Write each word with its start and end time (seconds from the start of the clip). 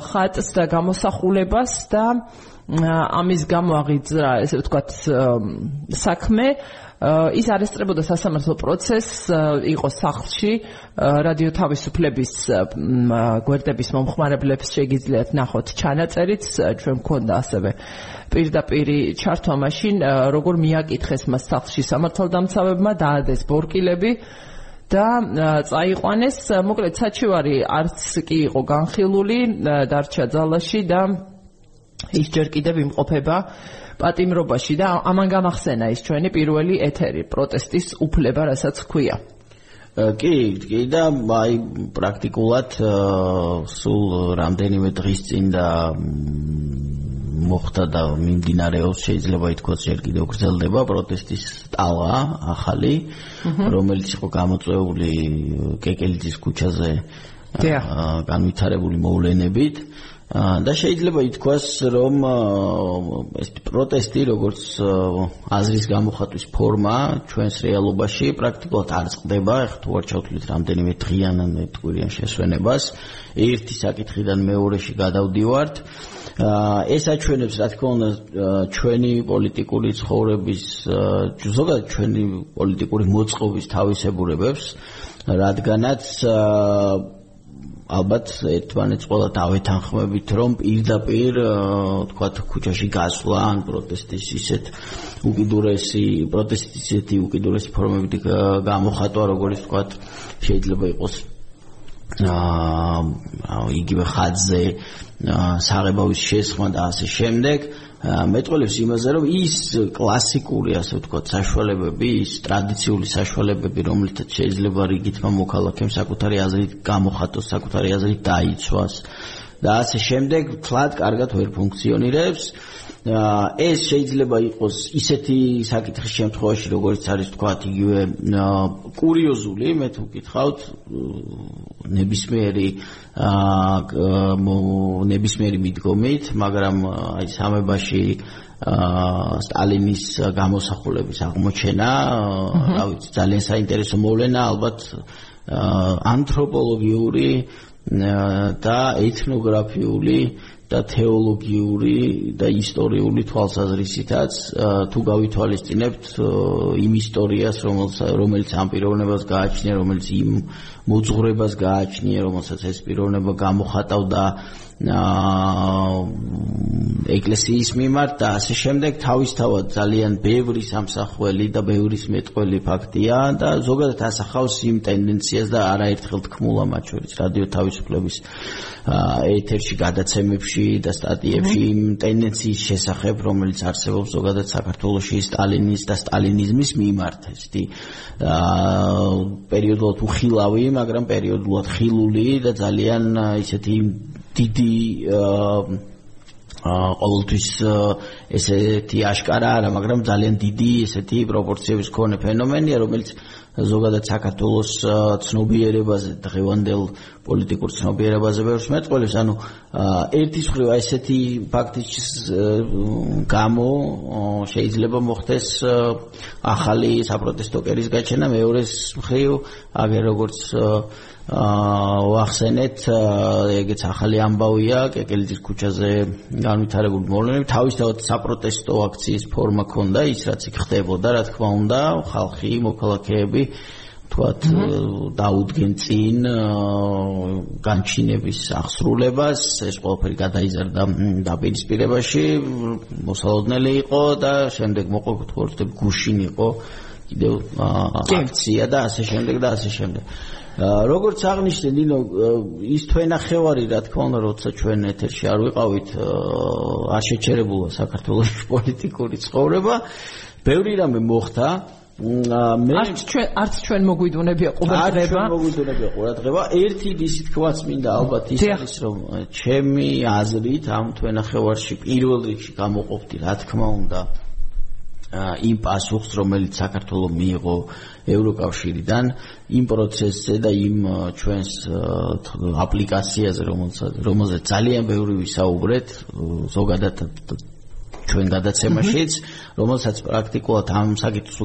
ხატს 0.10 0.50
და 0.58 0.66
გამოსახულებას 0.74 1.78
და 1.94 2.06
ამის 3.22 3.46
გამო 3.46 3.78
აღიძრა 3.84 4.32
ესე 4.42 4.58
ვთქვათ 4.64 4.90
საქმე 6.02 6.48
ის 7.36 7.48
არესტრებოდა 7.52 8.04
სასამართლო 8.08 8.56
პროცესს 8.56 9.28
იყო 9.68 9.90
სახლში 9.92 10.52
რადიო 10.96 11.52
თავისუფლების 11.58 12.32
გვერდების 13.46 13.90
მომხმარებლებს 13.96 14.72
შეგიძლიათ 14.78 15.34
ნახოთ 15.36 15.68
ჩანაწერიც. 15.76 16.44
ჩვენ 16.80 16.96
მქონდა 17.04 17.34
ასევე 17.44 17.72
პირდაპირი 18.32 19.00
ჩართვა 19.20 19.56
მაშინ 19.66 19.96
როგორ 20.32 20.56
მიაკითხეს 20.64 21.28
მას 21.36 21.44
სახლში 21.52 21.84
სამართალდამცავებმა 21.84 22.92
დაადეს 22.96 23.42
ბორკილები 23.44 24.12
და 24.88 25.08
წაიყვანეს. 25.68 26.38
მოკლედ 26.64 26.94
საჩივარი 26.96 27.56
არც 27.68 28.00
კი 28.24 28.38
იყო 28.48 28.62
განხილული 28.72 29.40
დარჩა 29.92 30.26
ძალაში 30.32 30.82
და 30.88 31.02
ის 32.22 32.28
ჯერ 32.36 32.48
კიდევ 32.56 32.76
იმყოფება 32.86 33.38
პატიმრობაში 34.02 34.76
და 34.82 34.88
ამან 35.12 35.28
გამახსენა 35.36 35.86
ის 35.96 36.04
ჩვენი 36.08 36.30
პირველი 36.36 36.76
ეთერი 36.90 37.24
პროტესტის 37.32 37.88
უფლება 38.06 38.52
რასაც 38.52 38.84
ქვია 38.92 39.18
კი 39.96 40.36
კი 40.60 40.80
და 40.92 41.04
აი 41.40 41.54
პრაქტიკულად 41.96 42.74
სულ 43.72 44.10
რამდენიმე 44.40 44.90
დღის 45.00 45.22
წინ 45.30 45.46
და 45.56 45.68
მოხდა 47.46 47.84
და 47.94 48.02
მიმდინარეობს 48.20 49.00
შეიძლება 49.06 49.48
ითქვას 49.56 49.86
ჯერ 49.88 50.00
კიდევ 50.04 50.28
გრძელდება 50.32 50.82
პროტესტის 50.92 51.44
ტალღა 51.76 52.20
ახალი 52.56 52.94
რომელიც 53.76 54.08
იყო 54.18 54.28
გამოწვეული 54.36 55.12
კეკელიძის 55.86 56.36
ქუჩაზე 56.44 56.92
განვითარებული 57.56 58.98
მოვლენებით 59.00 59.76
და 60.36 60.74
შეიძლება 60.76 61.22
ითქვას 61.32 61.66
რომ 61.96 62.16
ეს 63.40 63.50
პროტესტი 63.64 64.22
როგორც 64.28 64.64
აზრის 65.48 65.86
გამოხატვის 65.88 66.46
ფორმა 66.52 66.96
ჩვენს 67.32 67.56
რეალობაში 67.64 68.28
პრაქტიკულად 68.36 68.90
არ 69.00 69.08
წყდება. 69.16 69.56
ეხლა 69.64 69.80
თუ 69.80 69.90
არ 69.96 70.04
ჩავთვლით 70.12 70.44
რამდენიმე 70.52 70.94
დღიან 71.00 71.36
ან 71.40 71.52
კვირიან 71.80 72.12
შესვენებას 72.18 72.84
ერთი 73.48 73.76
საკითხიდან 73.80 74.40
მეორეში 74.44 74.94
გადავდივართ. 75.00 75.76
ეს 76.36 77.04
აჩვენებს 77.16 77.56
რა 77.56 77.68
თქმა 77.72 77.90
უნდა 77.96 78.10
ჩვენი 78.76 79.12
პოლიტიკური 79.32 79.90
ცხოვრების 80.04 80.64
ზოგადად 81.48 81.86
ჩვენი 81.96 82.24
პოლიტიკური 82.60 83.06
მოწყობის 83.08 83.66
თავისებურებებს 83.72 84.64
რადგანაც 85.32 86.04
ალბათ 87.86 88.32
ერთმანეთს 88.50 89.06
ყველა 89.06 89.28
დავეთანხმებით 89.36 90.32
რომ 90.38 90.56
პირდაპირ 90.58 91.36
თქვა 92.10 92.30
ქუჩაში 92.50 92.88
გასვლა 92.96 93.42
ან 93.46 93.62
პროტესტის 93.68 94.26
ისეთ 94.40 94.72
უკიდურესი 95.30 96.06
პროტესტის 96.34 96.82
ისეთი 96.82 97.20
უკიდურესი 97.30 97.70
ფორმები 97.78 98.18
გამოხატვა 98.66 99.24
როგორც 99.34 99.60
თქვა 99.70 99.82
შეიძლება 100.50 100.86
იყოს 100.96 101.16
აა 102.26 103.62
იგივე 103.82 104.04
ხაძზე 104.14 104.62
საღებავის 105.70 106.20
შესხმა 106.30 106.68
და 106.74 106.90
ასე 106.90 107.06
შემდეგ 107.06 107.70
მეტყოლებს 108.06 108.76
იმაზე 108.84 109.14
რომ 109.16 109.26
ის 109.34 109.56
კლასიკური 109.98 110.76
ასე 110.78 110.98
ვთქვათ 111.00 111.32
საშუალებები 111.34 112.10
ის 112.22 112.34
ტრადიციული 112.46 113.08
საშუალებები 113.10 113.86
რომლითაც 113.90 114.36
შეიძლება 114.38 114.86
რიგითმა 114.92 115.30
მოქალაქემ 115.40 115.90
საკუთარი 115.96 116.38
აზრით 116.46 116.76
გამოხატოს 116.86 117.50
საკუთარი 117.56 117.90
აზრით 117.98 118.22
დაიცვას. 118.30 118.94
და 119.66 119.72
ასე 119.82 119.98
შემდეგ 120.06 120.44
თლად 120.68 120.92
კარგად 121.00 121.32
ვერ 121.34 121.50
ფუნქციონირებს 121.56 122.44
ეს 123.06 123.80
შეიძლება 123.86 124.38
იყოს 124.50 124.78
ისეთი 124.98 125.38
საკითხის 125.70 126.14
შემთხვევაში 126.18 126.68
როგორც 126.74 127.04
არის 127.14 127.28
თქვა 127.38 127.52
იგივე 127.70 128.00
კურიოზული 128.98 129.68
მე 129.78 129.88
თუ 129.94 130.04
გითხავთ 130.16 130.60
ნებისმიერი 131.86 132.70
ნებისმიერი 135.14 135.60
მიდგომით 135.66 136.34
მაგრამ 136.34 136.76
აი 136.90 137.28
სამებაში 137.30 138.04
სტალინის 139.46 140.04
გამოსახულების 140.42 141.20
აღმოჩენა 141.30 141.92
რა 142.74 142.84
ვიცი 142.90 143.10
ძალიან 143.22 143.42
საინტერესო 143.46 144.02
მოვლენა 144.02 144.40
ალბათ 144.50 144.80
ანთროპოლოგიური 146.10 147.30
და 148.66 148.80
ეთნოგრაფიული 148.98 150.20
და 150.76 150.82
თეოლოგიური 150.92 151.96
და 152.36 152.48
ისტორიული 152.52 153.24
თვალსაზრისითაც 153.32 154.34
თუ 154.92 155.00
გავითვალისწინებთ 155.10 156.10
იმ 156.84 156.94
ისტორიას 157.00 157.58
რომელიც 158.20 158.50
ამ 158.60 158.68
პიროვნებას 158.76 159.24
გააჩნია 159.32 159.74
რომელიც 159.80 160.08
იმ 160.20 160.30
მოძღვრებას 160.92 161.54
გააჩნია 161.64 162.20
რომელსაც 162.28 162.68
ეს 162.72 162.78
პიროვნება 162.88 163.32
გამოხატავდა 163.46 164.24
ეკლესიის 167.16 167.70
მიმართ 167.80 168.16
და 168.20 168.30
ასე 168.36 168.56
შემდეგ 168.60 168.98
თავისთავად 169.00 169.70
ძალიან 169.72 170.18
ბევრი 170.20 170.64
სამსახველი 170.68 171.48
და 171.56 171.62
ბევრი 171.64 171.96
მეტყველი 172.12 172.60
ფაქტია 172.66 173.40
და 173.40 173.50
ზოგადად 173.64 174.02
ასახავს 174.04 174.58
იმ 174.68 174.78
ტენდენციას 174.84 175.48
და 175.54 175.62
არაერთხელ 175.72 176.20
თქმულა 176.28 176.66
მათ 176.76 176.84
შორის 176.92 177.12
რადიო 177.22 177.46
თავისუფლების 177.56 178.16
ეთერში 178.86 179.76
გადაცემებში 179.80 180.66
და 180.84 180.92
სტატიებში 181.00 181.62
იმ 181.72 181.80
ტენდენციის 182.04 182.60
შესახებ 182.70 183.16
რომელიც 183.30 183.64
არსებობს 183.72 184.12
ზოგადად 184.12 184.48
საქართველოსში 184.52 185.20
სტალინის 185.30 185.88
და 185.88 185.96
სტალინიზმის 186.04 186.72
მიმართ 186.84 187.22
ესეთი 187.32 187.64
პერიოდულად 189.56 189.98
უხილავი 190.04 190.68
მაგრამ 190.84 191.08
პერიოდულად 191.16 191.66
ხილული 191.80 192.28
და 192.44 192.52
ძალიან 192.60 193.04
ისეთი 193.40 193.80
დიდი 194.36 194.72
ყოველთვის 196.66 197.48
ესეთი 198.38 199.00
აშკარა 199.06 199.50
არა, 199.62 199.70
მაგრამ 199.76 200.00
ძალიან 200.10 200.36
დიდი 200.42 200.70
ესეთი 200.86 201.20
პროპორციების 201.30 201.90
მქონე 201.94 202.18
ფენომენია, 202.26 202.78
რომელიც 202.82 203.10
ზოგადად 203.56 204.04
საქართველოს 204.10 204.72
ცნობიერებაზე, 205.30 206.10
დღევანდელ 206.26 206.82
პოლიტიკურ 207.28 207.70
ცნობიერებაზე 207.72 208.42
ბევრს 208.50 208.68
მეტყველებს, 208.74 209.16
ანუ 209.22 209.34
ერთის 210.20 210.48
მხრივ 210.52 210.68
ესეთი 210.76 211.20
ფაქტის 211.54 212.04
გამო 213.30 213.70
შეიძლება 214.52 215.00
მოხდეს 215.06 215.48
ახალი 216.56 216.92
საპროტესტო 217.08 217.60
კერის 217.70 217.88
გაჩენა, 217.94 218.26
მეორეს 218.34 218.74
მხრივ 219.00 219.30
აგერ 219.86 220.04
როგორც 220.12 220.40
აა 220.56 221.14
ვახსენეთ 221.26 222.84
ეგეც 223.58 223.82
ახალი 223.90 224.20
ამბავია 224.22 224.82
კეკელიძის 224.94 225.40
ქუჩაზე 225.42 225.90
განვითარებული 226.38 227.10
მოვლენები. 227.10 227.48
თავისთავად 227.50 227.98
საპროტესტო 228.06 228.76
აქციის 228.86 229.26
ფორმა 229.34 229.66
ქონდა 229.66 230.06
ის 230.06 230.22
რაც 230.30 230.46
იქ 230.54 230.56
ხდებოდა 230.62 231.10
რა 231.18 231.24
თქმა 231.26 231.50
უნდა 231.66 231.80
ხალხი 232.14 232.52
მოქალაქეები 232.70 233.42
თქვათ 234.06 234.42
დაუდგენ 235.18 235.72
წინ 235.82 236.18
განჩინების 237.66 238.40
აღსრულებას. 238.62 239.42
ეს 239.66 239.82
ყველაფერი 239.82 240.16
გადაიზარდა 240.22 240.82
დაპირისპირებაში. 241.26 242.26
მოსალოდნელი 243.02 243.72
იყო 243.82 244.04
და 244.22 244.34
შემდეგ 244.54 244.86
მოყოლ 244.94 245.18
თორტებ 245.34 245.70
გუშინ 245.74 246.18
იყო 246.30 246.48
კიდევ 247.10 247.34
აქცია 248.14 248.66
და 248.70 248.78
ასე 248.94 249.02
შემდეგ 249.10 249.36
და 249.42 249.48
ასე 249.58 249.70
შემდეგ 249.74 250.04
როგორც 250.56 251.20
აღნიშნე 251.28 251.70
ნინო 251.76 251.98
ის 252.64 252.84
თვენახევარი 252.88 253.66
რა 253.68 253.80
თქმა 253.88 254.04
უნდა 254.08 254.20
როცა 254.24 254.50
ჩვენ 254.56 254.80
ეთერში 254.96 255.26
არ 255.28 255.40
ვიყავით 255.46 255.90
არ 256.96 257.04
შეჩერებულა 257.12 257.70
საქართველოს 257.76 258.32
პოლიტიკური 258.52 259.18
ცხოვრება. 259.20 259.76
ბევრი 260.48 260.74
რამე 260.80 261.00
მოხდა. 261.12 261.48
მე 261.96 262.74
არც 262.76 263.00
ჩვენ 263.08 263.28
არც 263.40 263.54
ჩვენ 263.68 263.82
მოგვიდუნებია 263.90 264.52
ყურადღება. 264.56 264.96
არც 264.96 265.12
ჩვენ 265.12 265.28
მოგვიდუნებია 265.36 265.90
ყურადღება. 265.96 266.42
ერთი 266.56 266.90
ისი 267.04 267.22
თქვაც 267.32 267.58
მინდა 267.68 267.90
ალბათ 268.00 268.26
ის 268.36 268.44
არის 268.56 268.76
რომ 268.84 268.96
ჩემი 269.32 269.90
აზრით 270.20 270.66
ამ 270.72 270.88
თვენახევარში 270.96 271.76
პირველ 271.84 272.22
რიგში 272.32 272.52
გამოყოფდი 272.56 273.16
რა 273.24 273.34
თქმა 273.44 273.68
უნდა 273.80 274.00
იმ 275.16 275.58
პასუხს 275.64 276.12
რომელიც 276.20 276.54
საქართველოს 276.60 277.14
მიიღო 277.16 277.56
ევროკავშირიდან 278.06 279.06
იმ 279.58 279.66
პროცესზე 279.72 280.36
და 280.46 280.52
იმ 280.54 280.78
ჩვენს 281.20 281.52
აპლიკაციაზე 282.66 283.42
რომელსაც 283.50 283.92
რომელზეც 284.08 284.44
ძალიან 284.54 284.84
ბევრი 284.92 285.14
ვისაუბრეთ 285.26 285.88
ზოგადად 286.56 286.96
ჩვენ 288.06 288.28
გადაცემაშიც 288.30 289.12
რომელსაც 289.58 290.02
პრაქტიკულად 290.06 290.68
ამ 290.70 290.90
საკითხს 291.02 291.38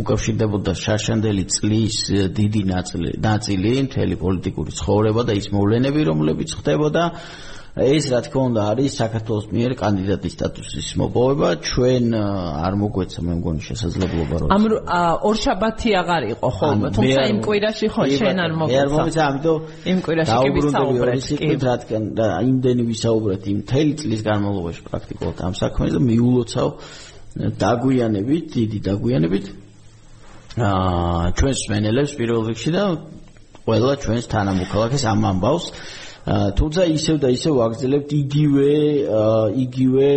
უკავშირდებოდა 0.00 0.72
შარშანდელი 0.84 1.44
წლის 1.52 1.96
დიდი 2.38 2.62
ნაწილი 2.72 3.10
ნაწილი 3.20 3.72
მთელი 3.88 4.16
პოლიტიკური 4.24 4.72
ცხოვრება 4.80 5.22
და 5.28 5.32
ის 5.36 5.52
მოვლენები 5.52 6.00
რომლებიც 6.08 6.56
ხდებოდა 6.60 7.04
ეს 7.78 8.04
რა 8.12 8.20
თქმა 8.26 8.42
უნდა 8.48 8.62
არის 8.72 8.92
საქართველოს 8.98 9.46
მიერ 9.54 9.72
კანდიდატის 9.78 10.32
სტატუსის 10.38 10.88
მოპოვება. 10.98 11.48
ჩვენ 11.68 12.04
არ 12.66 12.74
მოგვეცა 12.82 13.20
მე 13.26 13.32
მგონი 13.38 13.60
შესაძლებლობა 13.68 14.34
რომ 14.42 14.48
ამ 14.56 14.64
ორშაბათი 15.28 15.90
აღარ 16.00 16.22
იყო 16.32 16.48
ხო 16.58 16.68
თუმცა 16.96 17.20
იმ 17.32 17.38
კვირაში 17.46 17.86
ხო 17.94 18.02
შენ 18.18 18.36
არ 18.44 18.52
მოგვეცა 18.58 18.74
მე 18.74 18.82
არ 18.82 18.90
მომეცა 18.94 19.22
ამიტომ 19.28 19.58
იმ 19.92 19.98
კვირაში 20.06 20.34
კი 20.42 20.50
ვისაუბრეთ 20.58 21.62
რადგან 21.68 22.02
და 22.18 22.26
იმდენი 22.50 22.82
ვისაუბრეთ 22.92 23.42
იმ 23.52 23.58
თელი 23.70 23.94
წლის 24.00 24.20
განმავლობაში 24.28 24.82
პრაქტიკულად 24.88 25.36
ამ 25.48 25.54
საქმეზე 25.62 25.98
მიულოცავ 26.08 26.68
დაგვიანებით 27.62 28.44
დიდი 28.58 28.78
დაგვიანებით 28.88 29.46
აა 30.58 31.26
ჩვენს 31.38 31.60
მენელებს 31.70 32.12
პირველ 32.18 32.42
რიგში 32.50 32.70
და 32.74 32.82
ყველა 33.68 33.94
ჩვენს 34.02 34.26
თანამოქალაქეს 34.32 35.02
ამ 35.12 35.20
ამბავს 35.30 35.66
თუმცა 36.28 36.84
ისევ 36.92 37.16
და 37.22 37.28
ისევ 37.32 37.52
ვაგრძელებთ 37.56 38.10
იგივე 38.18 38.72
იგივე 39.64 40.08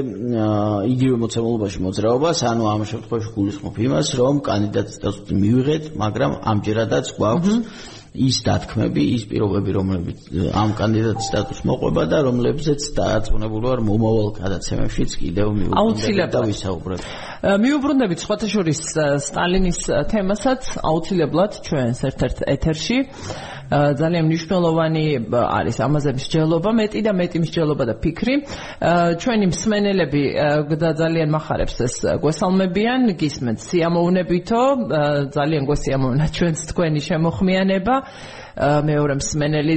იგივე 0.91 1.15
მოცემულობაში 1.24 1.80
მოძრაობას, 1.86 2.44
ანუ 2.51 2.63
ამ 2.74 2.84
შემთხვევაში 2.91 3.30
გულისხმობ 3.38 3.75
იმას, 3.86 4.08
რომ 4.20 4.44
კანდიდატის 4.44 4.98
სტატუსი 5.00 5.34
მივიღეთ, 5.39 5.84
მაგრამ 6.03 6.32
ამჯერადაც 6.51 7.06
გვაქვს 7.15 7.56
ის 8.12 8.38
დათქმები, 8.44 9.03
ის 9.15 9.24
პირობები, 9.32 9.72
რომლებიც 9.72 10.20
ამ 10.51 10.74
კანდიდატის 10.75 11.27
სტატუსს 11.32 11.63
მოყვება 11.63 12.03
და 12.12 12.18
რომლებზეც 12.27 12.82
დაარწმუნებული 12.98 13.65
ვარ 13.72 13.82
მომავალ 13.88 14.27
გადაცემებშიც 14.36 15.12
კიდევ 15.22 15.48
მივუბრუნდებით 15.56 16.36
და 16.36 16.41
ვისაუბრებ. 16.51 17.00
მივუბრუნდებით 17.63 18.20
სხვათა 18.20 18.48
შორის 18.51 18.80
სტალინის 19.32 19.80
თემასაც 20.12 20.62
აუცილებლად 20.91 21.51
ჩვენს 21.63 22.00
ერთ-ერთ 22.12 22.38
ეთერში. 22.51 22.98
ძალიან 23.72 24.25
მნიშვნელოვანი 24.28 25.04
არის 25.32 25.78
ამაზე 25.86 26.12
მსჯელობა, 26.20 26.70
მეტი 26.75 27.00
და 27.08 27.12
მეტი 27.16 27.38
მსჯელობა 27.44 27.84
და 27.88 27.96
ფიქრი. 28.04 28.36
ჩვენი 29.22 29.46
მსმენელები 29.51 30.24
და 30.75 30.90
ძალიან 31.00 31.30
מחარებს 31.32 31.78
ეს 31.88 31.96
გვესალმებიან, 32.20 33.01
გისმენთ 33.16 33.60
სიამოვნებითო, 33.63 34.62
ძალიან 35.32 35.63
გვესიამოვნა 35.72 36.25
ჩვენს 36.36 36.60
თქვენი 36.72 37.00
შემოხმიანება. 37.08 37.96
მეორე 38.62 39.13
მსმენელი 39.16 39.75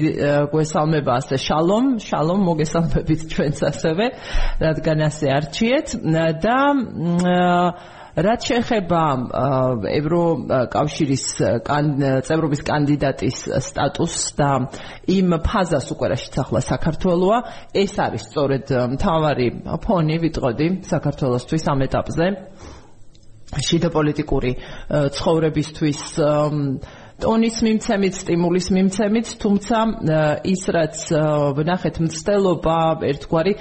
გვესალმება 0.51 1.13
ასე 1.23 1.37
შალომ, 1.39 1.85
შალომ 2.03 2.41
მოგესალმებით 2.51 3.21
ჩვენს 3.33 3.59
ასევე, 3.71 4.07
რადგან 4.59 4.99
ასე 5.07 5.27
არჩიეთ 5.39 5.89
და 6.43 6.59
რაც 8.15 8.47
შეეხება 8.47 9.03
ევროკავშირის 9.91 11.25
წევრობის 12.29 12.63
კანდიდატის 12.69 13.39
სტატუსს 13.67 14.37
და 14.39 14.51
იმ 15.11 15.35
ფაზას 15.43 15.91
უკვე 15.95 16.13
რაშიც 16.15 16.39
ახლა 16.45 16.61
საქართველოა, 16.63 17.39
ეს 17.75 17.95
არის 17.99 18.23
სწორედ 18.31 18.71
მთავარი 18.95 19.49
ფონი, 19.83 20.17
ვიტყოდი, 20.23 20.69
საქართველოსთვის 20.87 21.65
ამ 21.75 21.79
ეტაპზე. 21.91 22.27
შიდა 23.55 23.89
პოლიტიკური 23.95 24.51
ცხოვრებისთვის 25.15 26.01
ტონის 27.23 27.61
მიმცემით, 27.63 28.17
სტიმულის 28.19 28.69
მიმცემით, 28.75 29.29
თუმცა 29.43 29.79
ის 30.51 30.63
რაც 30.75 31.03
ვნახეთ 31.59 32.01
მცდელობა 32.05 32.79
ერთგვარი 33.11 33.53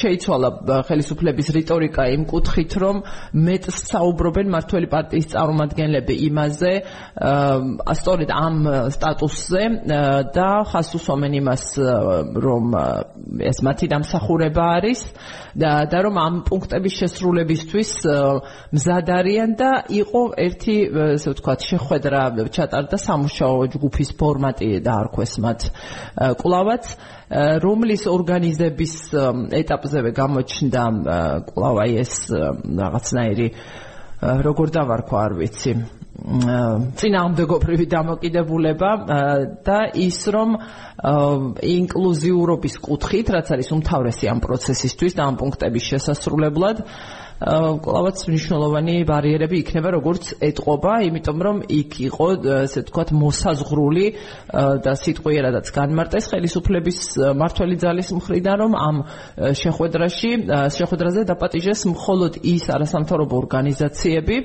შეიცვალა 0.00 0.50
ხელისუფლების 0.88 1.48
რიტორიკა 1.56 2.06
იმ 2.16 2.24
კუთხით, 2.30 2.72
რომ 2.80 3.02
მეტს 3.34 3.80
საუბრობენ 3.92 4.52
მართველი 4.56 4.88
პარტიის 4.94 5.30
წარმომადგენლები 5.34 6.14
იმაზე, 6.30 6.72
სწორედ 8.00 8.30
ამ 8.32 8.56
სტატუსზე 8.96 9.64
და 10.32 10.50
ხას 10.70 10.94
უსვამენ 10.96 11.32
იმას, 11.44 11.64
რომ 12.40 12.64
ეს 13.50 13.62
მათი 13.66 13.86
დამსახურება 13.92 14.64
არის 14.80 15.04
და 15.56 15.84
და 15.90 15.98
რომ 16.06 16.16
ამ 16.18 16.34
პუნქტების 16.46 16.94
შესრულებისთვის 17.00 17.90
მზად 18.70 19.08
არიან 19.18 19.50
და 19.58 19.70
იყო 19.90 20.22
ერთი 20.46 20.76
ესე 21.18 21.34
ვთქვათ 21.34 21.60
შეხვედრა 21.70 22.22
ჩატარდა 22.48 22.96
სამუშაო 22.96 23.68
ჯგუფის 23.74 24.10
ფორმატი 24.16 24.68
დაარქვეს 24.86 25.32
მათ. 25.44 25.60
კლავაც 26.40 26.84
რომლის 27.64 28.02
ორგანიზების 28.10 28.94
ეტაპზევე 29.60 30.10
გამოჩნდა 30.16 30.82
კლავაი 31.52 31.92
ეს 32.00 32.12
რაღაცნაირი 32.32 33.48
როგორ 34.20 34.66
დავარქვა 34.76 35.18
არ 35.26 35.32
ვიცი. 35.40 35.72
წინააღმდეგობრივი 36.20 37.86
დამოკიდებულება 37.88 38.90
და 39.64 39.78
ის 39.96 40.18
რომ 40.28 40.50
ინკლუზიურობის 41.64 42.74
კუთხით 42.84 43.32
რაც 43.36 43.48
არის 43.56 43.68
უმთავრესი 43.76 44.28
ამ 44.28 44.38
პროცესისთვის 44.44 45.16
და 45.16 45.22
ამ 45.30 45.34
პუნქტების 45.40 45.84
შესასრულებლად 45.90 46.84
კლავაც 47.40 48.20
მნიშვნელოვანი 48.28 48.94
ბარიერები 49.08 49.56
იქნება 49.64 49.94
როგორც 49.96 50.24
ეთყობა, 50.44 50.92
იმიტომ 51.08 51.38
რომ 51.40 51.56
იქ 51.72 51.92
იყო 52.12 52.26
ესე 52.68 52.82
ვთქვათ 52.84 53.12
მოსაზღრული 53.16 54.06
და 54.84 54.92
სიტყვიერადაც 55.00 55.66
განმარტეს 55.72 56.28
ხელისუფლების 56.34 56.98
მართველი 57.40 57.76
ძალის 57.80 58.08
მხრიდან 58.12 58.56
რომ 58.60 58.72
ამ 58.76 58.96
შეხვედრაში 59.56 60.30
შეხვედრაზე 60.76 61.20
დაპატიჟეს 61.32 61.80
მხოლოდ 61.94 62.32
ის 62.44 62.64
არასამთავრობო 62.76 63.34
ორგანიზაციები, 63.40 64.36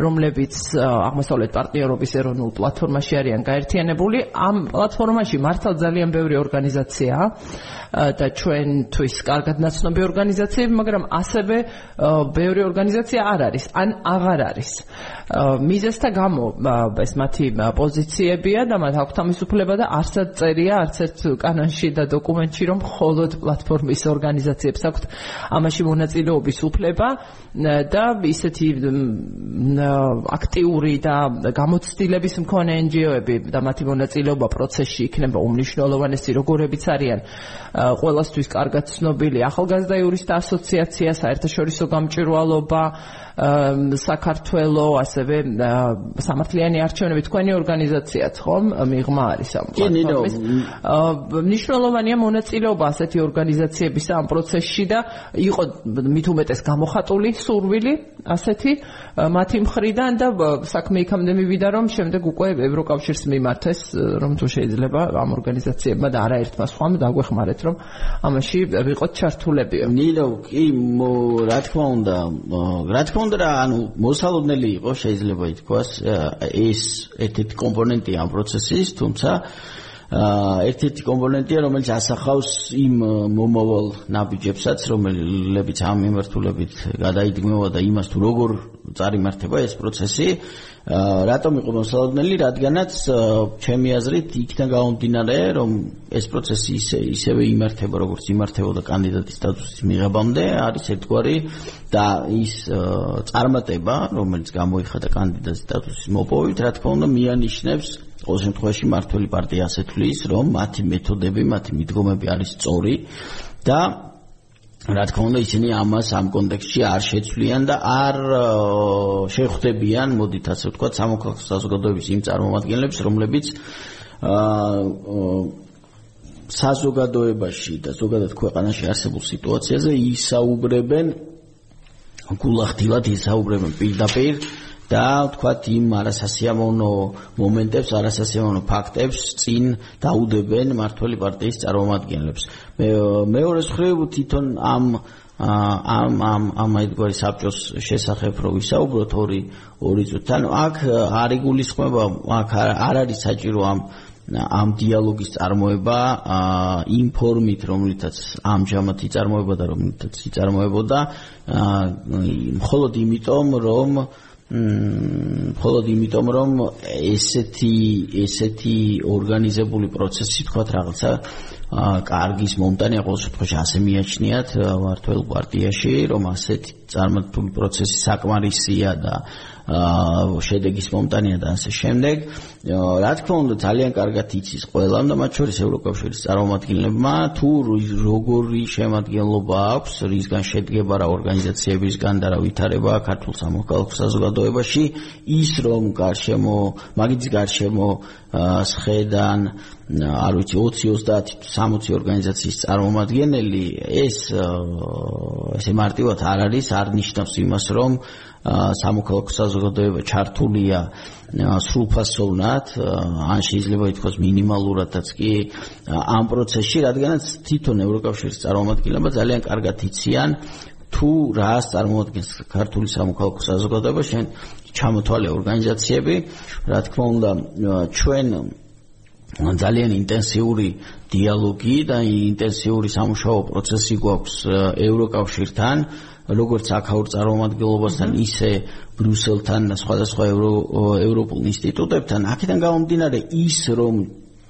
რომლებიც 0.00 0.54
აღმოსავლეთ 0.88 1.50
პარტნიორობის 1.52 2.12
ეროვნულ 2.16 2.50
პლატფორმაში 2.56 3.14
არიან 3.20 3.42
გაერთიანებული. 3.44 4.18
ამ 4.32 4.56
პლატფორმაში 4.72 5.36
მართალ 5.36 5.74
ძალიან 5.84 6.08
ბევრი 6.16 6.36
ორგანიზაციაა 6.40 7.26
და 7.88 8.26
ჩვენთვის 8.40 9.14
კარგად 9.24 9.56
ნაცნობი 9.64 10.00
ორგანიზაციები, 10.08 10.72
მაგრამ 10.80 11.04
ასევე 11.08 11.56
ბევრი 12.38 12.60
ორგანიზაცია 12.70 13.20
არ 13.34 13.40
არის, 13.48 13.64
ან 13.82 13.88
აღარ 14.14 14.40
არის. 14.50 14.70
მიზესთა 15.28 16.08
გამო 16.16 16.44
ეს 17.04 17.12
მათი 17.20 17.46
პოზიციებია 17.76 18.64
და 18.64 18.78
მათ 18.80 18.94
აქვთ 18.96 19.16
ამის 19.20 19.40
უფლება 19.44 19.74
და 19.76 19.86
არცად 19.98 20.28
წერია 20.40 20.74
არც 20.88 20.96
ერთ 21.04 21.18
კანონში 21.42 21.88
და 21.92 22.04
დოკუმენტში 22.08 22.64
რომ 22.70 22.78
მხოლოდ 22.80 23.36
პლატფორმის 23.42 24.02
ორგანიზაციებს 24.08 24.82
აქვთ 24.88 25.04
ამაში 25.52 25.82
მონაწილეობის 25.84 26.58
უფლება 26.64 27.08
და 27.92 28.04
ისეთი 28.24 28.68
აქტიური 30.38 30.94
და 31.04 31.16
გამოცდილების 31.52 32.34
მქონე 32.48 32.72
NGO-ები 32.88 33.36
და 33.52 33.60
მათი 33.68 33.84
მონაწილეობა 33.84 34.48
პროცესში 34.48 35.00
იქნება 35.12 35.38
უმნიშვნელოვანესი 35.44 36.30
როგორებიც 36.40 36.84
არიან 36.88 37.20
ყოველასთვის 38.00 38.48
კარგად 38.48 38.84
ცნობილი 38.96 39.44
ახალგაზრდა 39.44 39.96
იურისტთა 40.00 40.34
ასოციაცია 40.40 41.10
საერთაშორისო 41.20 41.84
გამჭვირვალობა 42.28 42.82
საქართველო 43.38 44.86
ასევე 44.98 45.36
სამართლიანი 46.18 46.78
არჩევნები. 46.82 47.22
თქვენი 47.28 47.50
ორგანიზაციაც 47.54 48.34
ხომ? 48.34 48.64
მიღმა 48.90 49.24
არის 49.32 49.50
ამ 49.58 49.66
პლატფორმის. 49.78 50.34
მნიშვნელოვანია 51.48 52.16
მონაწილეობა 52.18 52.84
ასეთი 52.92 53.18
ორგანიზაციების 53.28 54.06
ამ 54.18 54.26
პროცესში 54.26 54.84
და 54.90 54.98
იყო 55.38 55.62
მით 55.86 56.26
უმეტეს 56.34 56.60
გამოხატული 56.66 57.28
სურვილი 57.38 57.92
ასეთი 58.26 58.72
მათი 59.18 59.58
მხრიდან 59.62 60.12
და 60.18 60.26
საქმე 60.74 60.98
იქამდე 61.06 61.32
მივიდა 61.38 61.68
რომ 61.78 61.86
შემდეგ 61.94 62.22
უკვე 62.32 62.48
ევროკავშირს 62.68 63.22
მიმართეს 63.32 63.80
რომ 64.22 64.32
თუ 64.38 64.46
შეიძლება 64.54 65.00
ამ 65.14 65.30
ორგანიზაციებმა 65.38 66.08
და 66.10 66.18
არაერთმა 66.26 66.64
სხვამ 66.74 66.92
დაგვეხმარეთ 67.02 67.60
რომ 67.66 67.74
ამაში 68.26 68.58
ვიყოთ 68.88 69.12
ჩართულები. 69.18 69.76
ნინო 69.94 70.26
კი 70.46 70.64
რა 71.50 71.58
თქმა 71.66 71.86
უნდა 71.96 72.16
რა 72.94 73.02
თქმა 73.06 73.20
უნდა 73.27 73.27
რა 73.40 73.48
ანუ 73.64 73.78
მოსალოდნელი 74.04 74.70
იყო 74.78 74.92
შეიძლება 75.02 75.48
ითქვას 75.54 75.90
ეს 76.48 76.82
ერთ-ერთი 77.26 77.58
კომპონენტი 77.62 78.16
ამ 78.22 78.28
პროცესის 78.34 78.94
თუმცა 79.00 79.30
ერთ-ერთი 80.08 81.04
კომპონენტია 81.04 81.62
რომელიც 81.66 81.88
ასახავს 81.92 82.52
იმ 82.80 82.94
მომავალ 83.36 83.88
ნაბიჯებსაც 84.08 84.86
რომლებიც 84.88 85.82
ამ 85.84 86.00
მიმართულებით 86.06 86.72
გადაიდგმება 86.96 87.68
და 87.76 87.80
იმას 87.84 88.08
თუ 88.08 88.22
როგორ 88.24 88.54
წარიმართება 88.96 89.60
ეს 89.68 89.76
პროცესი. 89.76 90.28
რატომ 90.88 91.52
იყო 91.60 91.70
მოსალოდნელი? 91.76 92.34
რადგანაც 92.40 92.92
ჩემი 93.60 93.88
აზრით 94.00 94.28
იქიდან 94.40 94.68
გამომდინარე 94.72 95.38
რომ 95.60 95.70
ეს 96.08 96.24
პროცესი 96.32 96.72
ისე 96.80 96.98
ისევე 97.12 97.42
იმართება 97.52 97.96
როგორც 98.00 98.24
იმართებოდა 98.32 98.80
კანდიდატის 98.88 99.36
სტატუსის 99.36 99.80
მიღებამდე 99.84 100.44
არის 100.64 100.84
ერთგვარი 100.96 101.36
და 101.92 102.06
ის 102.32 102.54
წარმატება 103.28 103.96
რომელიც 104.16 104.48
გამოიხადა 104.56 105.08
კანდიდატის 105.12 105.64
სტატუსის 105.68 106.08
მოპოვით 106.16 106.58
რა 106.64 106.70
თქმა 106.80 106.90
უნდა 106.96 107.06
მიანიშნებს 107.12 108.07
ყოველ 108.28 108.40
შემთხვევაში 108.44 108.84
მართველი 108.92 109.26
პარტია 109.32 109.62
ასე 109.72 109.82
თვლის 109.88 110.20
რომ 110.28 110.52
მათი 110.58 110.82
მეთოდები 110.92 111.42
მათი 111.54 111.72
მიდგომები 111.80 112.26
არის 112.34 112.50
სწორი 112.58 112.94
და 113.64 113.80
რა 114.88 115.04
თქმა 115.10 115.24
უნდა 115.28 115.40
ისინი 115.44 115.68
ამას 115.74 116.08
ამ 116.16 116.26
კონტექსტში 116.32 116.80
არ 116.88 117.02
შეცვლიან 117.08 117.62
და 117.68 117.76
არ 117.82 118.16
შეხვდებიან, 119.36 120.08
მოდით 120.16 120.46
ასე 120.54 120.66
ვთქვათ, 120.70 120.92
სამოქალაქო 121.00 121.42
საზოგადოების 121.44 122.06
იმ 122.14 122.20
წარმომადგენლებს, 122.28 122.96
რომლებიც 123.04 123.46
აა 124.22 125.66
საზოგადოებაში 126.48 127.74
და 127.84 127.92
ზოგადად 127.92 128.32
ქვეყანაში 128.32 128.88
არსებულ 128.88 129.22
სიტუაციაზე 129.28 129.90
ისაუბრებენ 130.16 131.06
გულახდილად 132.40 133.04
ისაუბრებენ 133.12 133.72
პირდაპირ 133.76 134.40
და 134.88 135.06
ვთქვათ 135.28 135.68
იმ 135.68 135.86
არასასიამოვნო 136.00 136.90
მომენტებს, 137.36 137.90
არასასიამოვნო 137.98 138.62
ფაქტებს 138.72 139.20
წინ 139.42 139.64
დაუდებენ 140.00 140.72
მართველი 140.80 141.16
პარტიის 141.22 141.60
წარმომადგენლებს. 141.64 142.42
მე 142.80 142.88
მეორე 143.36 143.60
მხრივ 143.68 143.96
თვითონ 144.16 144.46
ამ 144.58 144.84
ამ 145.38 146.14
ამ 146.18 146.44
ამ 146.58 146.72
აიდგარი 146.80 147.14
საბჭოს 147.14 147.58
შესახებ 147.78 148.34
რო 148.42 148.50
ვისაუბროთ 148.58 149.12
ორი 149.22 149.40
ორი 149.78 150.04
წუთი. 150.10 150.30
ანუ 150.34 150.48
აქ 150.50 150.76
არ 151.14 151.30
იგულისხმება, 151.38 152.02
აქ 152.38 152.50
არ 152.88 152.94
არის 153.06 153.18
საჭირო 153.22 153.60
ამ 153.70 153.78
ამ 154.28 154.68
დიალოგის 154.76 155.30
წარმოება 155.38 155.98
იმ 156.84 157.06
ფორმით, 157.16 157.60
რომლითაც 157.64 158.16
ამჟამად 158.44 158.98
იწარმოება 159.08 159.54
და 159.56 159.64
რომლითაც 159.72 160.14
იწარმოებოდა, 160.28 160.98
მხოლოდ 162.60 162.92
იმიტომ, 163.04 163.46
რომ 163.68 163.90
მხოლოდ 164.48 165.88
იმიტომ 165.92 166.28
რომ 166.32 166.52
ესეთი 166.88 167.72
ესეთი 168.24 168.76
ორგანიზებული 169.04 169.90
პროცესი 169.92 170.46
თქვა 170.48 170.62
რაღაცა 170.72 171.10
კარგის 172.08 172.54
მომტანია 172.56 173.02
ყოველ 173.04 173.20
შემთხვევაში 173.24 173.56
ასე 173.60 173.78
მიაჩნიათ 173.84 174.48
მართლ 174.84 175.20
პარტიაში 175.32 175.92
რომ 176.08 176.22
ასეთი 176.32 176.72
წარმატებული 176.88 177.50
პროცესი 177.58 177.96
საკმარისია 178.08 178.90
და 179.04 179.14
შედეგის 179.68 180.88
მომტანია 180.96 181.36
და 181.44 181.52
ასე 181.52 181.70
შემდეგ. 181.76 182.16
რა 182.68 183.12
თქმა 183.16 183.36
უნდა, 183.42 183.54
ძალიან 183.64 183.90
კარგად 183.96 184.28
იცის 184.38 184.62
ყველა 184.68 185.00
და 185.08 185.14
მათ 185.16 185.32
შორის 185.38 185.58
ევროკავშირის 185.64 186.20
წარმომადგენლებმა 186.26 187.14
თუ 187.38 187.50
როგორი 188.04 188.62
შემადგენლობა 188.76 189.58
აქვს, 189.78 189.94
რისგან 190.12 190.42
შედგება 190.50 190.94
რა 191.00 191.06
ორგანიზაციებისგან 191.16 192.14
და 192.20 192.26
რა 192.34 192.38
ვითარება 192.44 192.92
ქართულ 193.08 193.32
სამოქალაქო 193.40 193.94
საზოგადოებაში, 194.02 194.84
ის 195.40 195.52
რომ 195.64 195.82
გარშემო, 195.96 196.58
მაგის 197.00 197.26
გარშემო 197.32 197.88
სხედან 198.28 199.40
არ 199.88 200.34
ვიცი 200.36 200.56
20 200.60 201.04
30 201.08 201.48
60 201.48 201.94
ორგანიზაციის 201.96 202.56
წარმომადგენელი 202.68 203.64
ეს 204.04 204.18
ესე 205.56 205.72
მარტივად 205.72 206.20
არ 206.20 206.42
არის 206.52 206.68
არ 206.76 206.92
ნიშნავს 206.98 207.32
იმას 207.40 207.66
რომ 207.72 207.96
სამოქალაქო 208.44 209.32
საზოგადოება 209.34 210.00
ჩართულია 210.10 210.78
სრულფასოვნად 211.68 212.66
ან 212.78 213.40
შეიძლება 213.48 213.90
ითქვას 213.92 214.16
მინიმალურადაც 214.22 215.06
კი 215.18 215.32
ამ 215.90 216.24
პროცესში 216.30 216.78
რადგანაც 216.88 217.24
თვითონ 217.48 217.82
ევროკავშირის 217.86 218.38
წარმომადგენლობა 218.44 219.08
ძალიან 219.18 219.40
კარგად 219.48 219.76
იციან 219.88 220.30
თუ 220.94 221.10
რას 221.36 221.64
წარმოადგენს 221.74 222.30
ქართული 222.48 222.88
სამოქალაქო 222.88 223.40
საზოგადოება 223.50 224.02
შენ 224.10 224.24
ჩამოთვალე 224.78 225.28
ორგანიზაციები 225.36 226.14
რა 226.70 226.80
თქმა 226.86 227.04
უნდა 227.14 227.30
ჩვენ 227.98 228.26
ძალიან 229.38 229.90
ინტენსიური 229.92 230.68
დიალოგი 231.12 231.76
და 231.90 231.98
ინტენსიური 232.00 232.88
სამუშაო 232.96 233.40
პროცესი 233.52 233.94
გვაქვს 234.00 234.36
ევროკავშირთან 234.88 235.76
როგორც 236.28 236.66
აქაურ 236.76 237.06
წარმომადგენლობასთან, 237.14 238.10
ისე 238.20 238.50
ბრიუსელთან 238.98 239.68
და 239.72 239.76
სხვადასხვა 239.80 240.24
ევროპულ 241.08 241.40
ინსტიტუტებთან, 241.52 242.26
აქედან 242.34 242.58
გამომდინარე 242.64 243.20
ის, 243.32 243.58
რომ 243.80 243.94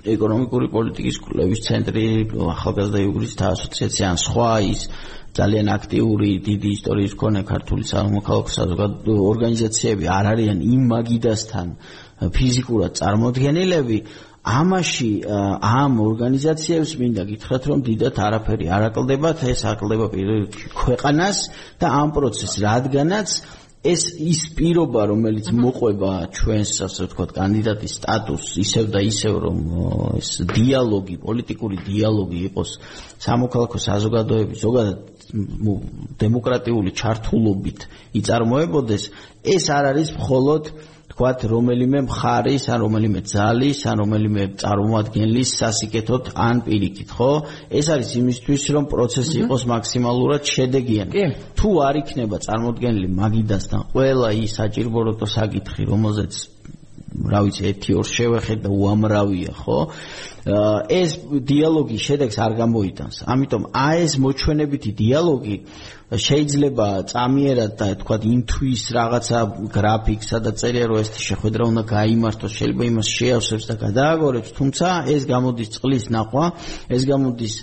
ეკონომიკური 0.09 0.67
პოლიტიკის 0.75 1.17
კვლევის 1.23 1.63
ცენტრი, 1.69 2.07
ახალგაზრდა 2.55 3.01
იურისტთა 3.07 3.47
ასოციაცია 3.55 4.05
ან 4.11 4.19
სხვა 4.25 4.53
ის 4.73 4.83
ძალიან 5.39 5.69
აქტიური 5.71 6.31
დიდი 6.43 6.69
ისტორიის 6.79 7.15
მქონე 7.15 7.41
ქართული 7.47 7.85
სამოქალაქო 7.87 8.53
საზოგადო 8.59 9.15
ორგანიზაციები 9.31 10.05
არ 10.19 10.27
არიან 10.35 10.59
იმ 10.75 10.83
მაგიდასთან 10.93 11.67
ფიზიკურად 12.39 12.93
წარმოდგენილები, 12.99 13.99
ამაში 14.45 15.11
ამ 15.27 15.93
ორგანიზაციებს 16.01 16.93
მინდა 17.01 17.23
გითხრათ 17.31 17.63
რომ 17.69 17.79
დიდათ 17.89 18.17
არაფერი 18.27 18.67
არ 18.71 18.83
აკლდებათ 18.89 19.39
ეს 19.53 19.61
აკლდება 19.73 20.07
ქვეყანას 20.79 21.39
და 21.81 21.87
ამ 22.01 22.09
პროცესს. 22.17 22.63
რადგანაც 22.63 23.29
ეს 23.87 24.03
ის 24.19 24.41
პირობა 24.59 25.03
რომელიც 25.07 25.49
მოყვება 25.55 26.11
ჩვენს 26.35 26.73
ასე 26.87 27.01
ვთქვათ 27.07 27.31
კანდიდატის 27.39 27.93
სტატუსს 27.99 28.59
ისევ 28.65 28.85
და 28.91 29.01
ისევ 29.07 29.35
რომ 29.45 29.59
ეს 30.19 30.31
დიალოგი 30.51 31.17
პოლიტიკური 31.23 31.77
დიალოგი 31.87 32.41
იყოს 32.51 32.71
სამოქალაქო 33.23 33.79
საზოგადოების 33.79 34.59
ზოგადად 34.67 34.99
დემოკრატიული 36.19 36.91
ჩართულობით 36.99 37.81
იწარმოებოდეს 38.19 39.03
ეს 39.55 39.65
არ 39.71 39.85
არის 39.93 40.09
მხოლოდ 40.19 40.65
ვთქვათ, 41.19 41.51
რომელიმე 41.51 42.01
მხარის, 42.07 42.65
ან 42.71 42.79
რომელიმე 42.87 43.21
ძალის, 43.27 43.79
ან 43.91 43.97
რომელიმე 44.03 44.43
წარმომადგენლის 44.63 45.51
სასიკეთოდ 45.59 46.31
ან 46.39 46.63
პირიქით, 46.63 47.11
ხო? 47.11 47.33
ეს 47.75 47.87
არის 47.91 48.11
იმისთვის, 48.23 48.63
რომ 48.79 48.85
პროცესი 48.93 49.37
იყოს 49.43 49.63
მაქსიმალურად 49.67 50.43
შედეგიანი. 50.47 51.13
თუ 51.59 51.69
არ 51.89 51.95
იქნება 52.03 52.37
წარმოადგენელი 52.47 53.09
მაგიდასთან 53.19 53.81
ყველა 53.91 54.31
ის 54.47 54.51
საჭიროებო 54.63 55.27
საკითხი, 55.27 55.83
რომელზეც 55.91 56.58
რა 57.09 57.41
ვიცი, 57.45 57.63
ერთი 57.73 57.95
ორ 57.99 58.07
შევეხეთ 58.09 58.59
და 58.65 58.71
უამრავია, 58.73 59.53
ხო? 59.65 59.79
ეს 60.89 61.11
დიალოგი 61.29 61.99
შედეგს 62.01 62.37
არ 62.41 62.53
გამოიტანს. 62.63 63.17
ამიტომ 63.29 63.63
აი 63.75 63.97
ეს 64.07 64.15
მოჩვენებითი 64.23 64.91
დიალოგი 64.97 65.57
შეიძლება 66.09 67.05
წამიერად 67.05 67.73
და 67.77 67.87
თქვა 68.01 68.17
ინტუის 68.33 68.83
რაღაცა 68.97 69.41
გრაფიკსა 69.77 70.39
და 70.41 70.51
წერია 70.57 70.87
რომ 70.89 71.05
ეს 71.05 71.11
შეხვედრა 71.21 71.65
უნდა 71.69 71.83
გაიმართოს 71.85 72.53
შეიძლება 72.57 72.85
იმას 72.89 73.09
შეავსებს 73.13 73.65
და 73.69 73.75
გადააგორებს 73.85 74.51
თუმცა 74.57 74.89
ეს 75.13 75.23
გამოდის 75.29 75.69
წყლის 75.77 76.05
ნახვა 76.09 76.45
ეს 76.97 77.03
გამოდის 77.13 77.55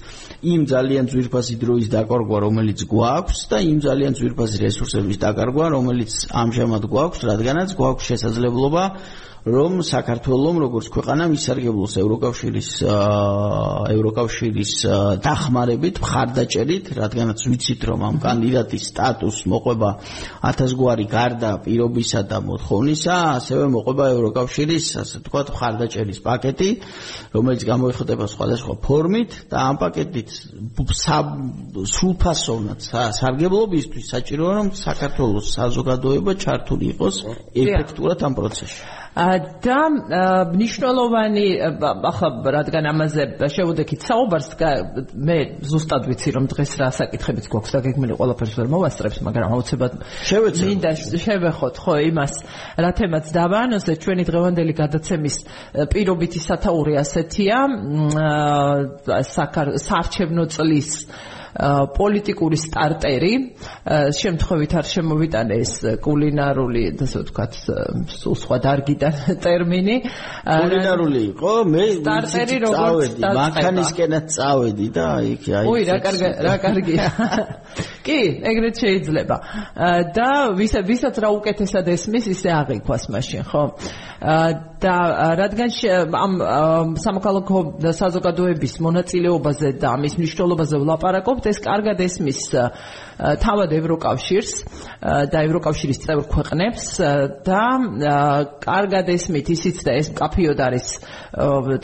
იმ 0.45 0.61
ძალიან 0.69 1.05
ძვირფასი 1.09 1.55
დროის 1.57 1.87
დაკარგვა 1.89 2.37
რომელიც 2.45 2.79
გვაქვს 2.85 3.39
და 3.49 3.57
იმ 3.65 3.77
ძალიან 3.81 4.13
ძვირფასი 4.13 4.57
რესურსების 4.61 5.17
დაკარგვა 5.25 5.65
რომელიც 5.73 6.11
ამჟამად 6.29 6.83
გვაქვს 6.85 7.25
რადგანაც 7.25 7.69
გვაქვს 7.73 8.07
შესაძლებლობა 8.13 8.83
რომ 9.45 9.83
საქართველოს 9.85 10.57
როგორც 10.57 10.87
ქვეყანა 10.89 11.25
მისარგებლოს 11.29 11.93
ევროკავშირის 12.01 12.69
ევროკავშირის 13.93 14.71
დახმარებით, 15.21 15.99
მხარდაჭერით, 16.01 16.85
რადგანაც 16.97 17.39
ვიცით 17.45 17.81
რომ 17.85 17.99
ამ 18.09 18.15
კანდიდატის 18.25 18.83
სტატუსს 18.89 19.45
მოყვება 19.45 19.89
1000 20.49 20.73
გვარი 20.81 21.05
გარდა 21.05 21.51
პირობისა 21.61 22.21
და 22.25 22.41
მოთხოვნისა, 22.41 23.15
ასევე 23.37 23.65
მოყვება 23.69 24.05
ევროკავშირის, 24.17 24.85
ასე 25.05 25.15
ვთქვათ, 25.21 25.47
მხარდაჭერის 25.53 26.19
პაკეტი, 26.25 26.69
რომელიც 27.37 27.61
გამოიხატება 27.69 28.25
სხვადასხვა 28.25 28.73
ფორმით 28.81 29.31
და 29.53 29.57
ამ 29.61 29.75
პაკეტით 29.77 30.29
სულფასოვნად 31.93 32.79
სარგებლობისთვის 32.81 34.05
საჭიროა 34.09 34.51
რომ 34.57 34.67
საქართველოს 34.73 35.45
საზოგადოება 35.53 36.31
ჩართული 36.33 36.85
იყოს 36.97 37.15
ეფექტურად 37.53 38.19
ამ 38.25 38.33
პროცესში. 38.41 39.04
და 39.15 39.79
მნიშვნელოვანი 40.51 41.45
ახლა 41.79 42.29
რადგან 42.51 42.87
ამაზე 42.91 43.23
შეუდექით 43.47 44.01
საუბარს 44.03 44.49
მე 45.15 45.37
ზუსტად 45.63 46.09
ვიცი 46.11 46.33
რომ 46.35 46.49
დღეს 46.51 46.73
რა 46.81 46.89
საკითხებიც 46.99 47.47
გვაქვს 47.47 47.71
და 47.75 47.79
გეგმილი 47.85 48.17
ყველაფერს 48.19 48.55
ვერ 48.59 48.67
მოვასწრებს 48.75 49.21
მაგრამ 49.23 49.55
აუცილებლად 49.55 49.93
მინდა 50.67 50.91
შევეხოთ 50.99 51.75
ხო 51.79 51.95
იმას 52.11 52.33
რა 52.75 52.91
თემაც 52.99 53.31
დავაანონსე 53.39 53.95
ჩვენი 54.03 54.23
დღევანდელი 54.27 54.73
გადაცემის 54.83 55.37
პირობითი 55.95 56.39
სათაური 56.43 56.99
ასეთია 56.99 57.59
საარჩევნო 59.31 60.45
წლის 60.51 60.91
პოლიტიკური 61.55 62.57
სტარტერი. 62.59 63.33
შემთხვევით 64.19 64.71
არ 64.75 64.87
შემოვიტანე 64.91 65.55
ეს 65.63 65.73
კულინარული 66.03 66.83
ასე 67.05 67.21
ვთქვათ 67.23 67.53
სულ 68.11 68.35
სხვა 68.43 68.57
დარგიდან 68.65 69.13
ტერმინი. 69.45 69.97
კულინარული 70.43 71.21
იყო 71.31 71.53
მე 71.71 71.85
სტარტერი 71.99 72.57
როგორც 72.65 73.13
მანქანისკენაც 73.23 74.25
წავედი 74.35 74.87
და 74.95 75.07
იქ 75.31 75.43
აი 75.61 75.65
ой 75.71 75.81
რა 75.89 75.97
კარგი 76.03 76.31
რა 76.45 76.55
კარგია 76.65 77.07
კი 78.05 78.19
ეგრეთ 78.51 78.75
შეიძლება. 78.83 79.37
და 80.13 80.29
ვისა 80.57 80.81
ვისაც 80.85 81.15
რა 81.23 81.29
უკეთესად 81.37 81.85
ესმის 81.95 82.25
ისე 82.35 82.49
აღიქვას 82.61 83.03
მაშინ 83.09 83.43
ხო? 83.49 83.63
და 84.85 84.95
რადგან 85.41 85.69
ამ 86.13 86.33
სამოქალაქო 87.01 87.59
საზოგადოების 87.99 88.73
მონაწილეობაზე 88.85 89.69
და 89.81 89.87
ამის 89.97 90.13
მნიშვნელობაზე 90.21 90.75
ვლაპარაკობთ 90.81 91.49
ეს 91.51 91.59
კარგად 91.65 91.97
ესმის 92.05 92.41
თავად 93.15 93.71
ევროკავშირს 93.79 94.51
და 95.31 95.43
ევროკავშირის 95.47 95.99
წევრ 96.03 96.25
ქვეყნებს 96.31 96.85
და 97.47 97.61
კარგად 98.59 99.11
ესმით 99.15 99.51
ისიც 99.55 99.77
და 99.87 99.95
ეს 100.01 100.09
კაფიოდ 100.17 100.59
არის 100.67 100.87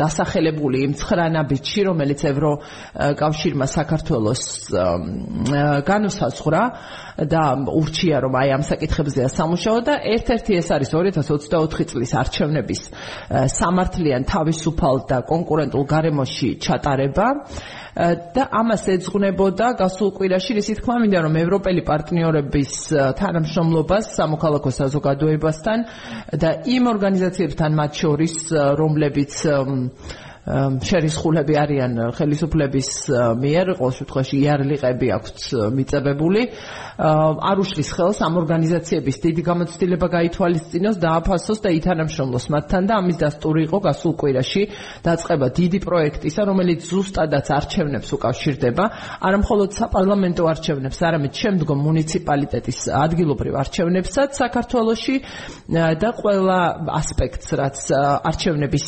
დასახელებული 0.01 0.83
იმ 0.87 0.93
ცხრანაბიჯში 0.99 1.81
რომელიც 1.87 2.21
ევროკავშირმა 2.31 3.67
საქართველოს 3.77 4.43
განუსაზღვრა 5.87 6.63
და 7.31 7.43
ურჩია 7.79 8.17
რომ 8.27 8.33
აი 8.41 8.49
ამ 8.59 8.63
საკითხებზეა 8.67 9.27
სამუშაო 9.31 9.79
და 9.87 9.93
ერთ-ერთი 10.15 10.51
ეს 10.59 10.67
არის 10.75 10.89
2024 10.91 11.91
წლის 11.91 12.11
არჩევნების 12.21 12.81
სამართლიან 13.55 14.23
თავისუფალ 14.27 14.95
და 15.07 15.17
კონკურენტულ 15.31 15.83
გარემოში 15.93 16.49
ჩატარება 16.65 17.27
და 17.91 18.43
ამას 18.55 18.87
ეძღვნებოდა 18.87 19.67
გასულ 19.81 20.09
კვირაში 20.15 20.55
ისი 20.61 20.79
თქმა 20.79 20.95
მინდა 21.03 21.20
რომ 21.25 21.37
ევროპელი 21.41 21.81
პარტნიორების 21.87 22.71
თანამშრომლობას 23.21 24.05
სამოქალაქო 24.17 24.71
საზოგადოებასთან 24.79 25.85
და 26.43 26.49
იმ 26.75 26.83
ორგანიზაციებთან 26.93 27.71
მათ 27.81 27.91
შორის 28.03 28.35
რომლებიც 28.81 29.33
შერისხულები 30.41 31.53
არიან 31.53 31.91
ხელისუფლების 32.17 32.89
მიერ, 33.37 33.65
ყოველ 33.77 33.93
შემთხვევაში 33.93 34.35
იარლიყები 34.41 35.07
აქვთ 35.13 35.37
მიწებებული. 35.77 36.41
არ 37.01 37.57
უშლის 37.61 37.89
ხელს 37.93 38.17
ამ 38.25 38.33
ორგანიზაციების 38.41 39.17
დიდი 39.21 39.41
გამოცდილება 39.45 40.07
გაითვალისწინოს, 40.17 40.97
დააფასოს 41.01 41.59
და 41.61 41.69
ითანამშრომლოს 41.77 42.45
მათთან 42.53 42.83
და 42.89 42.93
ამის 43.01 43.17
დასტური 43.21 43.61
იყო 43.69 43.77
გასულ 43.85 44.13
კვირაში 44.21 44.63
დაწყება 45.05 45.47
დიდი 45.61 45.79
პროექტისა, 45.81 46.41
რომელიც 46.49 46.79
ზუსტადაც 46.89 47.47
არჩევნებს 47.57 48.09
უკავშირდება, 48.17 48.85
არა 49.21 49.37
მხოლოდ 49.41 49.69
საპარლამენტო 49.77 50.43
არჩევნებს, 50.51 50.99
არამედ 51.05 51.33
შემდგომ 51.41 51.77
მუნიციპალიტეტის 51.85 52.79
ადგილობრივ 53.01 53.53
არჩევნებსაც 53.61 54.29
საქართველოში 54.41 55.15
და 56.01 56.09
ყველა 56.21 56.59
ასპექტს, 57.01 57.47
რაც 57.61 57.77
არჩევნების 58.29 58.85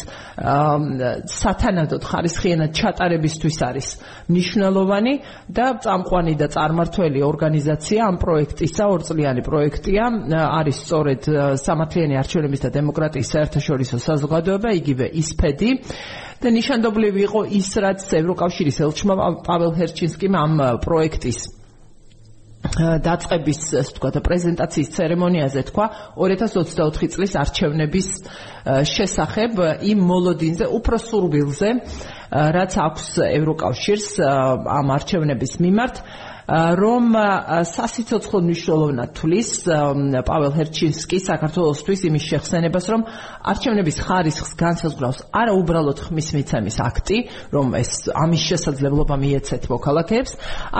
სათანადოდ 1.44 2.04
ხარისხიანად 2.08 2.72
ჩატარებისთვის 2.80 3.58
არის 3.68 3.88
მნიშვნელოვანი 4.32 5.14
და 5.52 5.68
წამყვანი 5.84 6.34
და 6.40 6.48
წარმართველი 6.56 7.20
ორგანიზაცია. 7.30 8.00
ამ 8.10 8.16
პროექტისა, 8.24 8.84
ორწლიანი 8.96 9.42
პროექტია, 9.44 10.04
არის 10.60 10.78
სწორედ 10.84 11.22
სამართლიანი 11.60 12.16
არჩევნების 12.22 12.64
და 12.64 12.70
დემოკრატიის 12.78 13.32
საერთაშორისო 13.36 13.98
საზოგადოება, 14.08 14.70
იგივე 14.80 15.06
ისფედი. 15.22 15.70
და 16.44 16.52
ნიშანდობლივი 16.52 17.22
იყო 17.24 17.42
ის, 17.56 17.70
რაც 17.80 18.04
ევროკავშირის 18.20 18.78
ელჩმა 18.84 19.16
პაველ 19.48 19.72
ჰერჩინსკიმ 19.80 20.34
ამ 20.36 20.54
პროექტის 20.84 21.63
დაწყების 22.74 23.60
ასე 23.70 23.82
ვთქვათ 23.94 24.16
პრეზენტაციის 24.26 24.90
ცერემონიაზე 24.98 25.62
თქვა 25.70 25.86
2024 26.18 27.10
წლის 27.14 27.34
არჩევნების 27.44 28.08
შესახებ 28.90 29.62
იმ 29.94 30.00
მოლოდინზე 30.10 30.66
უფრო 30.74 30.98
სურვილზე 31.06 31.70
რაც 32.34 32.74
აქვს 32.88 33.08
ევროკავშირს 33.30 34.08
ამ 34.26 34.88
არჩევნების 34.98 35.54
მიმართ 35.62 35.96
რომ 36.48 37.06
სასიცოცხლო 37.72 38.40
მნიშვნელოვნად 38.44 39.12
თulis 39.16 39.50
პაველ 40.28 40.52
ჰერჩინსკი 40.58 41.20
საქართველოსთვის 41.24 42.02
იმის 42.10 42.24
შეხსენებას, 42.32 42.86
რომ 42.92 43.06
არჩევნების 43.54 43.98
ხარისხს 44.04 44.54
განსაზღვრავს 44.60 45.20
არა 45.32 45.54
უბრალოდ 45.56 46.00
ხმის 46.04 46.30
მიცემის 46.36 46.78
აქტი, 46.84 47.18
რომ 47.56 47.68
ეს 47.80 47.92
ამის 48.12 48.42
შესაძლებლობა 48.52 49.16
მიეცეთ 49.24 49.64
მოქალაქეებს, 49.72 50.32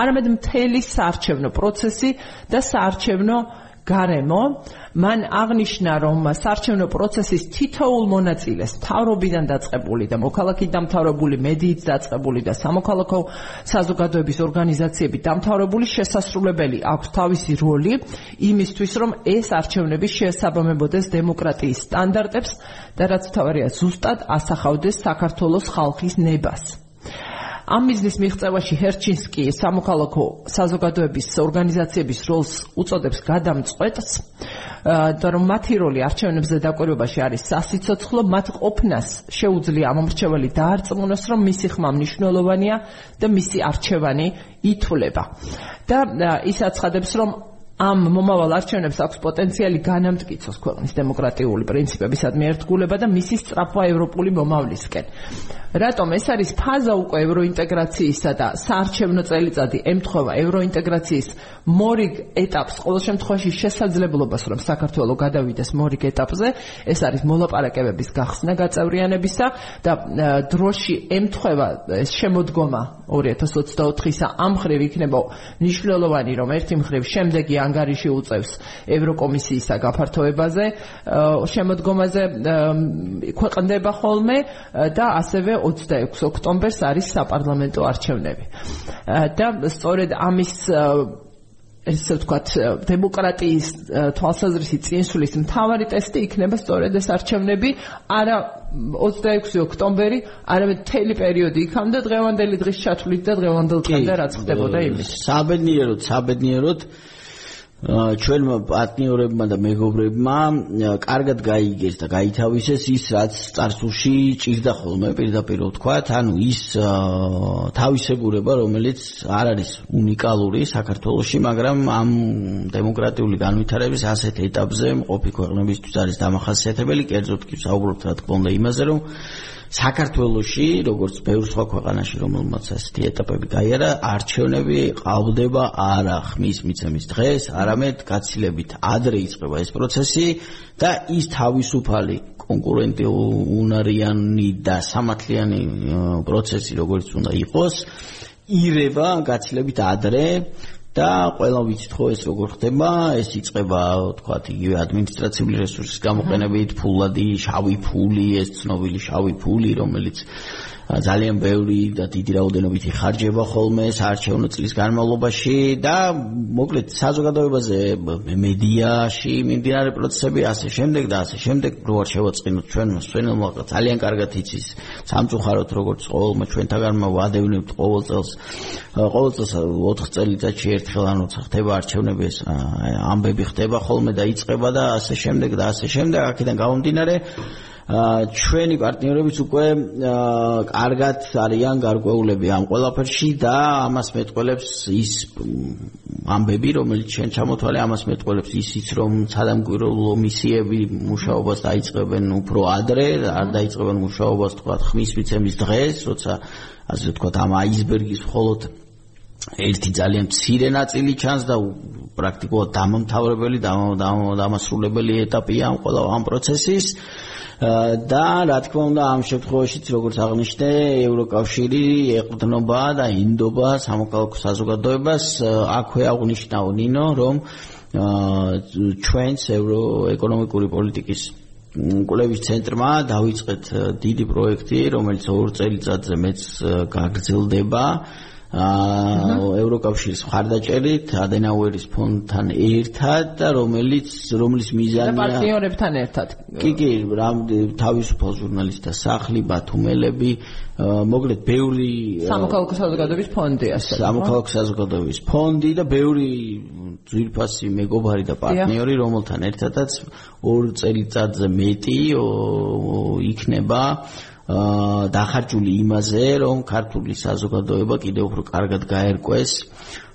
არამედ 0.04 0.26
მთელი 0.36 0.80
საარჩევნო 0.84 1.50
პროცესი 1.56 2.10
და 2.52 2.60
საარჩევნო 2.60 3.38
გარემო, 3.84 4.42
აა 4.44 4.83
მან 4.94 5.24
აღნიშნა 5.26 5.92
რომ 6.04 6.26
საარჩევნო 6.38 6.86
პროცესის 6.86 7.44
თითოეულ 7.50 8.04
მონაწილეს 8.12 8.74
თავრობიდან 8.84 9.48
დაწყებული 9.50 10.06
და 10.06 10.16
მოქალაქით 10.22 10.70
დამთავრებული 10.76 11.38
მედიით 11.46 11.80
დაწყებული 11.88 12.44
და 12.46 12.54
სამოქალაქო 12.54 13.20
საზოგადოების 13.72 14.38
ორგანიზაციები 14.46 15.18
დამთავრებული 15.26 15.90
შესასრულებელი 15.94 16.78
აქვს 16.94 17.08
თავისი 17.18 17.58
როლი 17.64 17.98
იმისთვის 18.50 18.92
რომ 19.02 19.10
ეს 19.34 19.50
არჩევნები 19.58 20.08
შეესაბამებოდეს 20.14 21.10
დემოკრატიის 21.16 21.82
სტანდარტებს 21.90 22.56
და 22.94 23.04
რაც 23.10 23.24
თავარია 23.34 23.68
ზუსტად 23.74 24.30
ასახავდეს 24.38 25.02
საქართველოს 25.02 25.74
ხალხის 25.74 26.22
ნებას 26.22 26.83
ამ 27.64 27.86
მიზნის 27.88 28.16
მიღწევაში 28.20 28.76
ჰერჩინსკი 28.76 29.44
სამოქალაქო 29.56 30.24
საზოგადოების 30.52 31.28
ორგანიზაციების 31.40 32.20
როლს 32.28 32.52
უწოდებს 32.76 33.20
გადამწყვეტს 33.24 34.08
და 34.84 35.28
რომ 35.32 35.44
მათი 35.48 35.78
როლი 35.80 36.04
არჩევნებზე 36.04 36.58
დაკვირვებაში 36.60 37.24
არის 37.24 37.46
სასიცოცხლო 37.48 38.22
მათ 38.34 38.46
ყოფნას 38.60 39.08
შეუძლია 39.32 39.86
ამომრჩეველი 39.96 40.48
დაარწმუნოს 40.60 41.24
რომ 41.32 41.40
მისი 41.48 41.68
ხმა 41.72 41.90
მნიშვნელოვანია 41.96 42.76
და 43.20 43.26
მისი 43.32 43.58
არჩევანი 43.64 44.26
ითვლება. 44.60 45.24
და 45.88 45.98
ის 46.44 46.58
აცხადებს 46.68 47.10
რომ 47.16 47.30
ამ 47.74 48.04
მომავალ 48.06 48.52
არჩევნებს 48.54 49.00
აქვს 49.02 49.18
პოტენციალი 49.18 49.80
განამტკიცოს 49.82 50.58
ქვეყნის 50.62 50.92
დემოკრატიული 50.94 51.66
პრინციპებისადმი 51.66 52.46
ერთგულება 52.52 52.96
და 53.02 53.06
მისი 53.10 53.36
სწრაფვა 53.42 53.82
ევროპული 53.90 54.30
მომავლისკენ. 54.30 55.04
რატომ 55.74 56.08
ეს 56.14 56.26
არის 56.30 56.50
ფაზა 56.54 56.94
უკვე 57.02 57.18
ევროინტეგრაციისა 57.26 58.30
და 58.38 58.46
საარჩევნო 58.62 59.22
წელიწადი 59.26 59.78
ემთხვევა 59.90 60.32
ევროინტეგრაციის 60.44 61.28
მორიგ 61.66 62.14
ეტაპს, 62.38 62.76
ყოველ 62.84 63.00
შემთხვევაში 63.08 63.50
შესაძლებლობას, 63.58 64.42
რომ 64.54 64.58
საქართველოს 64.62 65.18
გადავიდეს 65.24 65.70
მორიგ 65.74 66.02
ეტაპზე, 66.14 66.48
ეს 66.94 67.00
არის 67.02 67.22
მოლაპარაკებების 67.26 68.08
გახსნა 68.14 68.52
გაწევრიანებისა 68.54 69.46
და 69.82 69.92
დროში 70.46 70.94
ემთხვევა 71.10 71.68
ეს 71.90 72.10
შემოდგომა 72.22 72.82
2024-ისა 73.10 74.26
ამ 74.38 74.54
ხრივ 74.62 74.80
იქნება 74.94 75.18
მნიშვნელოვანი, 75.58 76.32
რომ 76.38 76.48
ერთი 76.54 76.74
მხრივ 76.80 77.02
შემდეგი 77.02 77.54
ანგარიში 77.66 78.08
უწევს 78.14 78.50
ევროკომისიისა 78.96 79.74
გაფართოებაზე, 79.84 80.64
შემოდგომაზე 81.54 82.22
ქვეყნდება 83.40 83.92
ხოლმე 84.00 84.38
და 84.96 85.06
ასევე 85.20 85.52
26 85.64 86.24
ოქტომბერს 86.30 86.78
არის 86.90 87.06
საპარლამენტო 87.16 87.80
არჩევნები. 87.90 88.44
და 89.38 89.46
სწორედ 89.68 90.10
ამის 90.14 90.52
ესე 91.84 92.16
ვთქვათ, 92.16 92.50
დემოკრატიის 92.88 93.66
თვალსაზრისით 94.16 94.86
წინსulis 94.88 95.34
მთავარი 95.42 95.88
ტესტი 95.92 96.22
იქნება 96.26 96.56
სწორედ 96.62 96.96
ეს 97.00 97.08
არჩევნები, 97.12 97.70
არა 98.08 98.36
26 98.96 99.60
ოქტომბერი, 99.64 100.18
არამედ 100.54 100.78
მთელი 100.84 101.14
პერიოდი 101.20 101.64
იქამდე 101.68 101.98
დღევანდელი 102.08 102.56
დღის 102.64 102.78
ჩათვლით 102.84 103.22
და 103.28 103.34
დღევანდელ 103.40 103.80
დღემდე 103.84 104.14
რაც 104.22 104.32
ხდებოდა 104.40 104.78
იმის. 104.88 105.08
საბედნიეროდ, 105.28 106.00
საბედნიეროდ 106.08 106.80
ჩვენმა 107.84 108.56
პარტნიორებმა 108.64 109.44
და 109.52 109.56
მეგობრებმა 109.60 110.38
კარგად 111.04 111.38
გაიგეს 111.44 111.98
და 112.00 112.06
გაითავისეს 112.14 112.82
ის 112.88 113.04
რაც 113.12 113.32
წარსულში 113.56 114.14
ჭირდა 114.40 114.72
ხოლმე 114.80 115.10
პირდაპირ 115.18 115.60
ვთქვათ 115.68 116.12
ანუ 116.16 116.32
ის 116.48 116.60
თავისებურება 117.76 118.52
რომელიც 118.64 119.00
არ 119.28 119.46
არის 119.52 119.70
უნიკალური 120.00 120.64
საქართველოსში 120.64 121.38
მაგრამ 121.44 121.78
ამ 122.00 122.10
დემოკრატიული 122.72 123.36
განვითარების 123.44 124.02
ასეთ 124.14 124.34
ეტაპზე 124.48 124.88
მყოფი 125.04 125.30
ქვეყნებისთვის 125.38 125.94
არის 126.04 126.16
დამახასიათებელი. 126.24 127.02
კერძოდ 127.04 127.42
კი 127.44 127.56
საუბრობთ 127.68 128.00
რა 128.08 128.12
თქმა 128.16 128.34
უნდა 128.40 128.50
იმაზე 128.58 128.82
რომ 128.88 128.98
საქართველოსში, 129.74 130.66
როგორც 130.86 131.16
ბევრ 131.26 131.46
სხვა 131.50 131.64
ქვეყანაში, 131.72 132.18
რომელმაც 132.22 132.68
ასეთი 132.76 133.06
ეტაპები 133.08 133.48
გაიარა, 133.54 133.88
არჩევნები 134.06 134.80
ყავდება 135.00 135.64
არა 135.84 136.18
ხმის 136.30 136.60
მიცემის 136.68 137.08
დღეს, 137.10 137.48
არამედ 137.62 138.04
გაცილებით 138.06 138.76
ადრე 138.78 139.18
იწყება 139.26 139.62
ეს 139.64 139.70
პროცესი 139.74 140.26
და 140.78 140.90
ის 141.18 141.26
თავისუფალი 141.34 142.16
კონკურენტი 142.44 143.06
უნარიანი 143.58 144.48
და 144.62 144.76
სამართლიანი 144.92 145.60
პროცესი 146.28 146.72
როგორც 146.78 147.08
უნდა 147.18 147.32
იყოს, 147.44 147.74
ირება 148.44 149.08
გაცილებით 149.26 149.78
ადრე 149.80 150.26
და 150.94 151.34
ყველა 151.34 151.60
ვიცით 151.66 151.92
ხო 151.98 152.06
ეს 152.14 152.20
როგორ 152.28 152.48
ხდება? 152.54 152.90
ეს 153.18 153.30
იწება 153.34 153.82
თქვათ 154.20 154.44
იგივე 154.54 154.76
ადმინისტრაციული 154.84 155.56
რესურსის 155.58 155.98
გამოყენებით 156.06 156.74
ფულადი 156.78 157.26
შავი 157.44 157.76
ფული 157.82 158.26
ეს 158.38 158.52
ცნობილი 158.60 159.00
შავი 159.02 159.34
ფული 159.42 159.70
რომელიც 159.74 160.22
ძალიან 160.84 161.40
ბევრი 161.40 161.96
და 161.96 162.04
დიდი 162.12 162.32
რაოდენობით 162.36 162.84
იხარჯება 162.92 163.44
ხოლმე 163.48 163.86
საარჩევნო 163.96 164.48
წლის 164.52 164.72
განმავლობაში 164.76 165.56
და 165.80 165.96
მოკლედ 166.12 166.92
საზოგადოებაზე 166.92 167.80
მედიაში 168.44 169.34
მიმდინარე 169.48 169.90
პროცესები 169.96 170.44
ასე 170.44 170.68
შემდეგ 170.76 171.08
და 171.08 171.16
ასე 171.24 171.36
შემდეგ 171.40 171.72
რო 171.88 171.94
არ 172.04 172.08
შევაწყინოთ 172.12 172.66
ჩვენ 172.74 172.88
მსვენელმა 173.00 173.48
ძალიან 173.72 173.98
კარგად 174.04 174.30
იცის 174.44 174.66
სამწუხაროდ 175.08 175.70
როგორც 175.72 176.00
ყოველმა 176.12 176.44
ჩვენთაგანმა 176.52 177.08
ვადევნებთ 177.16 177.70
ყოველ 177.80 178.02
წელს 178.04 178.30
ყოველ 178.94 179.30
წელს 179.40 179.52
4 179.56 180.12
წელიწადში 180.14 180.68
ერთხელ 180.76 181.04
ანუ 181.16 181.24
ხდება 181.48 181.70
არჩევნები 181.80 182.24
ეს 182.28 182.36
ამბები 182.44 183.44
ხდება 183.50 183.78
ხოლმე 183.88 184.12
და 184.12 184.24
იწება 184.28 184.68
და 184.76 184.84
ასე 185.00 185.14
შემდეგ 185.24 185.50
და 185.56 185.64
ასე 185.72 185.86
შემდეგ 185.96 186.20
აქედან 186.28 186.56
გამომდინარე 186.60 187.14
ჩვენი 187.84 188.76
პარტნიორებიც 188.80 189.38
უკვე 189.44 189.64
კარგად 190.72 191.26
არიან 191.36 191.82
გარკვეულები 191.84 192.48
ამ 192.56 192.64
ყველაფერში 192.70 193.28
და 193.44 193.56
ამას 193.84 194.08
მეტყველებს 194.16 194.70
ის 194.88 195.12
ამბები, 196.24 196.70
რომელიც 196.80 197.08
ჩვენ 197.12 197.28
ჩამოთვალე, 197.36 197.78
ამას 197.84 198.02
მეტყველებს 198.08 198.52
ისიც, 198.56 198.86
რომ 198.96 199.12
სადამკვირვებლო 199.28 200.12
მისიები 200.24 200.80
მუშაობას 201.12 201.58
დაიწყებენ 201.68 202.24
უფრო 202.40 202.60
ადრე, 202.72 203.08
არ 203.28 203.52
დაიწყებენ 203.52 203.96
მუშაობას 204.00 204.52
თქვა 204.64 204.74
ხმის 204.88 205.10
მიცემის 205.20 205.54
დღეს, 205.60 205.96
როცა 206.08 206.32
ასე 206.88 207.06
ვთქვა, 207.12 207.30
ამ 207.44 207.52
აისბერგის 207.60 208.24
მხოლოდ 208.24 208.60
ერთი 209.52 209.90
ძალიან 209.98 210.24
მცირე 210.30 210.68
ნაწილი 210.78 211.12
ჩანს 211.20 211.42
და 211.50 211.56
პრაქტიკულად 212.16 212.68
დამამთავრებელი, 212.78 213.58
დამასრულებელი 213.64 215.14
ეტაპია 215.26 215.64
ამ 215.68 215.76
ყველა 215.84 216.00
ამ 216.16 216.22
პროცესის. 216.28 216.86
და 218.10 218.24
რა 218.50 218.58
თქმა 218.66 218.82
უნდა 218.90 219.02
ამ 219.14 219.20
შემთხვევაშიც 219.30 219.84
როგორც 219.94 220.16
აღნიშნე 220.26 220.70
ევროკავშირი 221.06 221.84
ეყრდნობა 222.20 222.82
და 222.98 223.06
ინდობა 223.14 223.68
სამოქალაქო 223.86 224.36
საზოგადოებას 224.42 225.24
აქვე 225.78 226.02
აღნიშნაო 226.12 226.68
ნინო 226.80 227.06
რომ 227.14 227.36
ჩვენს 229.06 229.42
ევროეკონომიკური 229.58 230.66
პოლიტიკის 230.74 231.22
კვლევის 232.10 232.40
ცენტრმა 232.46 232.90
დაიწყეთ 233.14 233.64
დიდი 234.02 234.24
პროექტი 234.34 234.80
რომელიც 234.98 235.24
ორ 235.30 235.48
წელიწადზე 235.58 236.14
მეც 236.24 236.40
გაგრძელდება 236.90 237.84
ევროკავშირის 238.54 240.20
მხარდაჭერით 240.28 241.12
ადენაუერის 241.18 241.86
ფონდთან 241.90 242.52
ერთად 242.54 243.32
და 243.40 243.48
რომელიც 243.56 244.10
რომლის 244.30 244.68
მიზანია 244.78 245.16
პარტნიორებთან 245.18 245.92
ერთად. 246.02 246.28
კი 246.62 246.70
კი 246.78 246.90
რამ 247.18 247.38
თავისუფალ 247.82 248.32
ჟურნალისტთა 248.40 248.92
სახლი 248.94 249.40
ბათუმელები 249.50 250.30
მოკლედ 251.14 251.40
ბევრი 251.46 251.90
სამოქალაქო 252.30 252.74
საზოგადოების 252.78 253.28
ფონდი 253.34 253.68
ასე 253.78 253.98
სამოქალაქო 253.98 254.50
საზოგადოების 254.54 255.18
ფონდი 255.30 255.70
და 255.78 255.84
ბევრი 255.86 256.30
ძვირფასი 257.10 257.66
მეგობარი 257.78 258.24
და 258.30 258.34
პარტნიორი 258.42 258.94
რომელთან 259.02 259.40
ერთადაც 259.50 259.90
ორ 260.42 260.62
წელიწადზე 260.78 261.46
მეტი 261.58 261.98
იქნება 263.34 263.82
აა 263.94 264.32
დახარჯული 264.44 265.72
იმაზე, 265.80 266.24
რომ 266.44 266.58
ქართული 266.68 267.14
საზოგადოება 267.16 267.96
კიდევ 268.04 268.24
უფრო 268.28 268.42
კარგად 268.52 268.82
გაერკვეს 268.84 269.52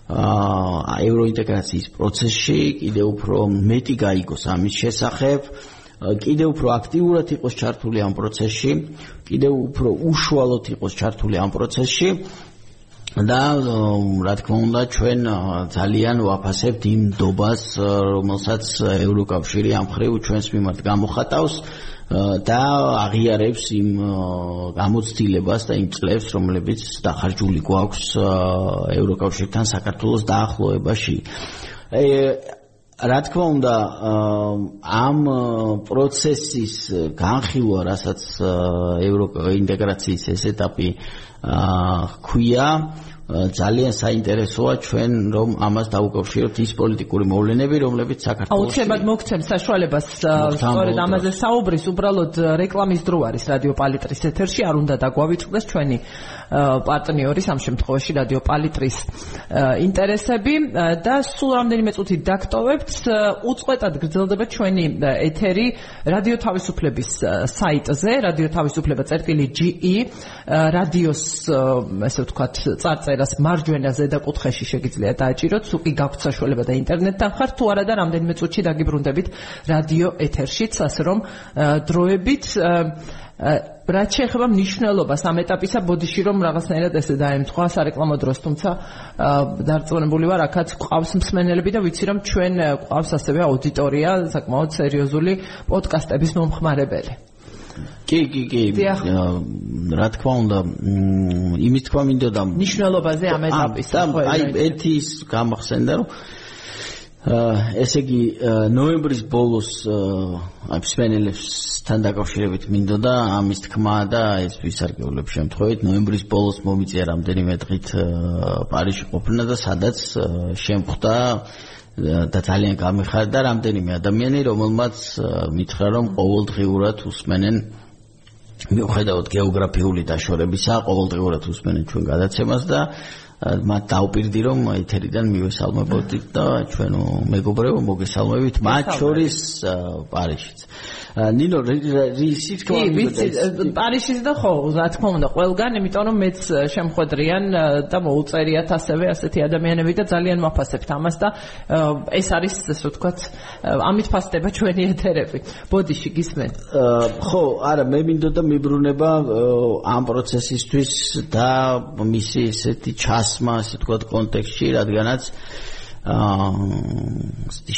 აა 0.09 0.95
ევროინტეგრაციის 1.05 1.87
პროცესში, 1.97 2.59
კიდევ 2.81 3.05
უფრო 3.13 3.37
მეტი 3.49 3.95
გაიგოს 4.05 4.43
ამის 4.53 4.75
შესახებ, 4.81 5.39
კიდევ 6.23 6.47
უფრო 6.53 6.67
აქტიურად 6.77 7.27
იყოს 7.37 7.53
ჩართული 7.61 7.99
ამ 8.05 8.13
პროცესში, 8.17 8.71
კიდევ 9.29 9.53
უფრო 9.65 9.89
უშუალოდ 10.09 10.65
იყოს 10.77 10.93
ჩართული 11.01 11.35
ამ 11.41 11.49
პროცესში. 11.57 12.09
და 13.09 13.41
რა 14.21 14.33
თქმა 14.37 14.57
უნდა 14.69 14.81
ჩვენ 14.93 15.19
ძალიან 15.73 16.17
ვაფასებთ 16.29 16.83
იმ 16.93 17.01
დობას 17.17 17.63
რომელსაც 17.81 18.63
ევროკავშირი 18.85 19.71
ამ 19.79 19.87
ხრივ 19.89 20.13
ჩვენს 20.29 20.47
მიმართ 20.53 20.79
გამოხატავს 20.85 21.53
და 22.09 22.61
აღიარებს 23.05 23.63
იმ 23.77 23.89
გამოცდილებას 24.73 25.65
და 25.69 25.73
იმ 25.77 25.87
წლებს, 25.93 26.29
რომლებიც 26.33 26.81
დახარჯული 27.05 27.61
გვაქვს 27.61 28.05
ევროკავშირთან 28.97 29.65
საქართველოს 29.69 30.23
დაახლოებაში. 30.25 31.17
რა 32.99 33.19
თქმა 33.29 33.45
უნდა, 33.55 33.75
ამ 34.81 35.19
პროცესის 35.87 36.75
განხილვა, 37.15 37.79
რასაც 37.87 38.21
ევროინტეგრაციის 39.05 40.23
ეს 40.33 40.43
ეტაპი 40.51 40.89
ხქვია, 41.39 42.67
ძალიან 43.29 43.93
საინტერესოა 43.93 44.73
ჩვენ 44.81 45.11
რომ 45.29 45.49
ამას 45.61 45.87
დაუკავშიროთ 45.93 46.55
ის 46.65 46.71
პოლიტიკური 46.81 47.25
მოვლენები 47.29 47.77
რომლებიც 47.85 48.19
საქართველოს 48.25 48.57
აუცილებლად 48.57 49.03
მოგცემ 49.05 49.41
საშუალებას 49.45 50.07
სწორედ 50.57 50.97
ამაზე 51.05 51.31
საუბრის 51.37 51.85
უბრალოდ 51.93 52.33
რეკლამის 52.57 53.01
დრო 53.05 53.19
არის 53.29 53.43
რადიო 53.53 53.73
პალიტრის 53.77 54.21
ეთერში 54.33 54.61
არ 54.65 54.75
უნდა 54.81 54.95
დაგვავიწყდეს 55.05 55.63
ჩვენი 55.69 55.97
პარტნიორის 56.89 57.45
ამ 57.53 57.59
შემთხვევაში 57.65 58.11
რადიო 58.17 58.39
პალიტრის 58.49 58.97
ინტერესები. 59.85 60.53
და 61.05 61.15
სულ 61.21 61.51
რამდენიმე 61.59 61.91
წუთი 61.93 62.15
დაგტოვებთ 62.25 62.91
უწყვეტად 63.45 63.93
გრძელდება 64.01 64.45
ჩვენი 64.49 64.85
ეთერი 65.29 65.67
რადიო 66.09 66.35
თავისუფლების 66.41 67.09
საიტზე 67.53 68.13
რადიო 68.25 68.49
თავისუფლება 68.57 69.03
წერტილი 69.05 69.45
GE 69.53 69.95
რადიოს 70.49 71.23
ესე 72.09 72.21
ვთქვათ 72.25 72.55
წარწერ 72.81 73.18
ჩაწერას 73.19 73.39
მარჯვენა 73.43 73.91
ზედა 73.99 74.19
კუთხეში 74.23 74.65
შეგიძლიათ 74.71 75.17
დააჭიროთ, 75.19 75.63
სუკი 75.67 75.91
გაქვთ 75.99 76.19
საშუალება 76.23 76.63
და 76.63 76.73
ინტერნეტთან 76.79 77.31
ხართ 77.35 77.51
თუ 77.59 77.63
არა 77.71 77.83
და 77.83 77.93
რამდენიმე 77.99 78.33
წუთში 78.39 78.61
დაგიბრუნდებით 78.63 79.27
რადიო 79.67 80.09
ეთერშიც, 80.23 80.73
ასე 80.87 81.01
რომ 81.03 81.17
დროებით 81.83 82.45
რაც 83.39 84.09
შეეხება 84.19 84.47
მნიშვნელობას 84.51 85.21
ამ 85.31 85.37
ეტაპისა 85.43 85.79
ბოდიში 85.87 86.21
რომ 86.27 86.43
რაღაცნაირად 86.43 86.93
ესე 86.99 87.15
დაემთხვა 87.23 87.65
სარეკლამო 87.75 88.15
დროს 88.19 88.37
თუმცა 88.43 88.69
დარწმუნებული 89.63 90.25
ვარ 90.27 90.43
აქაც 90.43 90.75
ყავს 90.75 91.11
მსმენელები 91.23 91.71
და 91.71 91.79
ვიცი 91.87 92.03
რომ 92.11 92.19
ჩვენ 92.19 92.53
ყავს 92.91 93.09
ასევე 93.15 93.39
აუდიტორია 93.47 94.11
საკმაოდ 94.35 94.69
სერიოზული 94.75 95.33
პოდკასტების 95.71 96.31
მომხმარებელი 96.35 97.28
კი 98.09 98.19
კი 98.33 98.43
კი. 98.51 98.63
რა 99.99 100.07
თქმა 100.15 100.33
უნდა 100.43 100.59
იმის 101.69 101.83
თქვა 101.87 102.03
მინდოდა 102.09 102.41
მნიშვნელობაზე 102.49 103.25
ამ 103.35 103.47
ეტაპის 103.49 103.89
აი 103.99 104.41
ერთი 104.65 104.91
ის 104.99 105.09
გამახსენდა 105.29 105.97
რომ 106.01 106.07
ესე 107.83 107.99
იგი 107.99 108.21
ნოემბრის 108.71 109.21
ბოლოს 109.27 109.71
აი 110.71 110.87
სპენელებსთან 110.91 112.05
დაკავშირებით 112.07 112.69
მინდოდა 112.71 113.13
ამის 113.37 113.59
თქმა 113.67 113.97
და 114.13 114.23
ეს 114.47 114.55
ვისარგებლებ 114.63 115.27
შემთხვევით 115.35 115.83
ნოემბრის 115.83 116.23
ბოლოს 116.31 116.63
მომიწია 116.63 117.03
რამდენიმე 117.11 117.55
დღით 117.65 117.87
პარიზში 118.71 119.05
ყოფნა 119.11 119.43
და 119.51 119.55
სადაც 119.59 119.97
შემხვდა 120.63 121.15
და 122.33 122.39
ძალიან 122.49 122.75
გამიხარდა 122.79 123.39
რამდენიმე 123.49 123.91
ადამიანი 123.99 124.39
რომელმაც 124.49 124.95
მითხრა 125.57 125.87
რომ 125.95 126.05
ყოველდღიურად 126.19 126.97
უსმენენ 127.09 127.55
მიუხედავად 128.75 129.27
გეოგრაფიული 129.35 130.03
დაშორებისა 130.11 130.73
ყოველდღიურად 130.87 131.43
უსმენენ 131.51 131.83
ჩვენ 131.89 132.03
გადაცემას 132.11 132.63
და 132.71 132.79
მათ 133.39 133.83
დაუპირდი 133.87 134.41
რომ 134.47 134.59
ეთერიდან 134.83 135.25
მივესალმებოდით 135.31 136.25
და 136.35 136.45
ჩვენო 136.75 137.03
მეგობრებო 137.33 137.79
მოგესალმებით 137.87 138.55
მათ 138.67 138.85
შორის 138.99 139.35
პარიზშიც 140.11 140.59
ნინო 141.39 141.59
რისიც 141.65 142.63
ხო 142.67 142.79
პარიზშიც 143.75 144.19
და 144.25 144.33
ხო 144.39 144.51
რა 144.77 144.87
თქმა 144.93 145.09
უნდა 145.17 145.27
ყველგან 145.35 145.77
იმიტომ 145.79 146.03
რომ 146.09 146.17
მეც 146.23 146.39
შემხვედრიან 146.75 147.43
და 147.91 147.97
მოუწერიათ 148.05 148.69
ასევე 148.77 149.05
ასეთი 149.13 149.39
ადამიანები 149.47 149.93
და 149.99 150.03
ძალიან 150.13 150.37
მაფასებთ 150.45 150.89
ამას 150.97 151.15
და 151.21 151.27
ეს 152.19 152.27
არის 152.37 152.53
ასე 152.73 152.85
ვთქვათ 152.89 153.17
ამით 153.89 154.07
ფასდება 154.13 154.49
ჩვენი 154.57 154.83
ეთერები. 154.93 155.37
ბოდიში 155.71 156.09
გისმენთ 156.17 156.55
ხო 157.27 157.43
არა 157.71 157.83
მე 157.89 157.99
მინდოდა 158.09 158.41
მიბრუნება 158.51 159.09
ამ 159.95 160.03
პროცესისთვის 160.09 160.93
და 161.33 161.51
მისი 161.99 162.39
ესეთი 162.51 162.91
ჩასმა 163.03 163.53
ასე 163.61 163.75
ვთქვათ 163.79 164.03
კონტექსტში 164.13 164.67
რადგანაც 164.77 165.23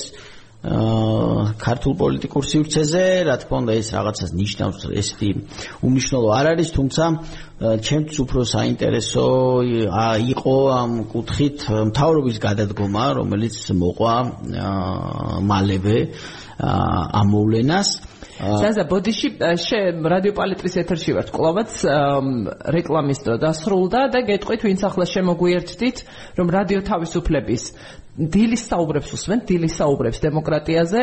ქართულ 0.66 1.94
პოლიტიკურ 2.00 2.42
სივრცეზე, 2.42 3.02
რა 3.28 3.36
თქმა 3.42 3.56
უნდა, 3.62 3.72
ეს 3.78 3.88
რაღაცას 3.94 4.30
ნიშნავს, 4.34 4.80
ესეთი 4.98 5.30
უმნიშვნელო 5.86 6.28
არ 6.34 6.46
არის, 6.52 6.68
თუმცა 6.74 7.04
ჩემთვის 7.86 8.18
უფრო 8.26 8.40
საინტერესო 8.50 9.26
იყო 10.34 10.56
ამ 10.74 10.92
კუთხით 11.12 11.58
მთავრობის 11.90 12.36
გადადგომა, 12.42 13.04
რომელიც 13.22 13.56
მოყვა 13.78 14.14
მალევე 15.46 15.98
ამ 16.58 17.26
მოვლენას. 17.30 17.88
ზაზა 18.36 18.84
ბოდიში 18.90 19.28
რადიო 19.40 20.32
პალიტრის 20.36 20.74
ეთერში 20.82 21.12
ვართ 21.16 21.30
კლავაც 21.32 21.72
რეკლამის 22.76 23.22
დრო 23.24 23.36
დასრულდა 23.40 24.00
და 24.12 24.20
გეტყვით 24.28 24.60
ვინც 24.68 24.80
ახლა 24.84 25.06
შემოგვიერთდით 25.08 25.96
რომ 26.36 26.52
რადიო 26.52 26.80
თავისუფლების 26.84 27.64
დილის 28.16 28.72
საუბრებს 28.72 29.12
უსმენ, 29.12 29.44
დილის 29.44 29.76
საუბრებს 29.76 30.24
დემოკრატიაზე. 30.24 31.00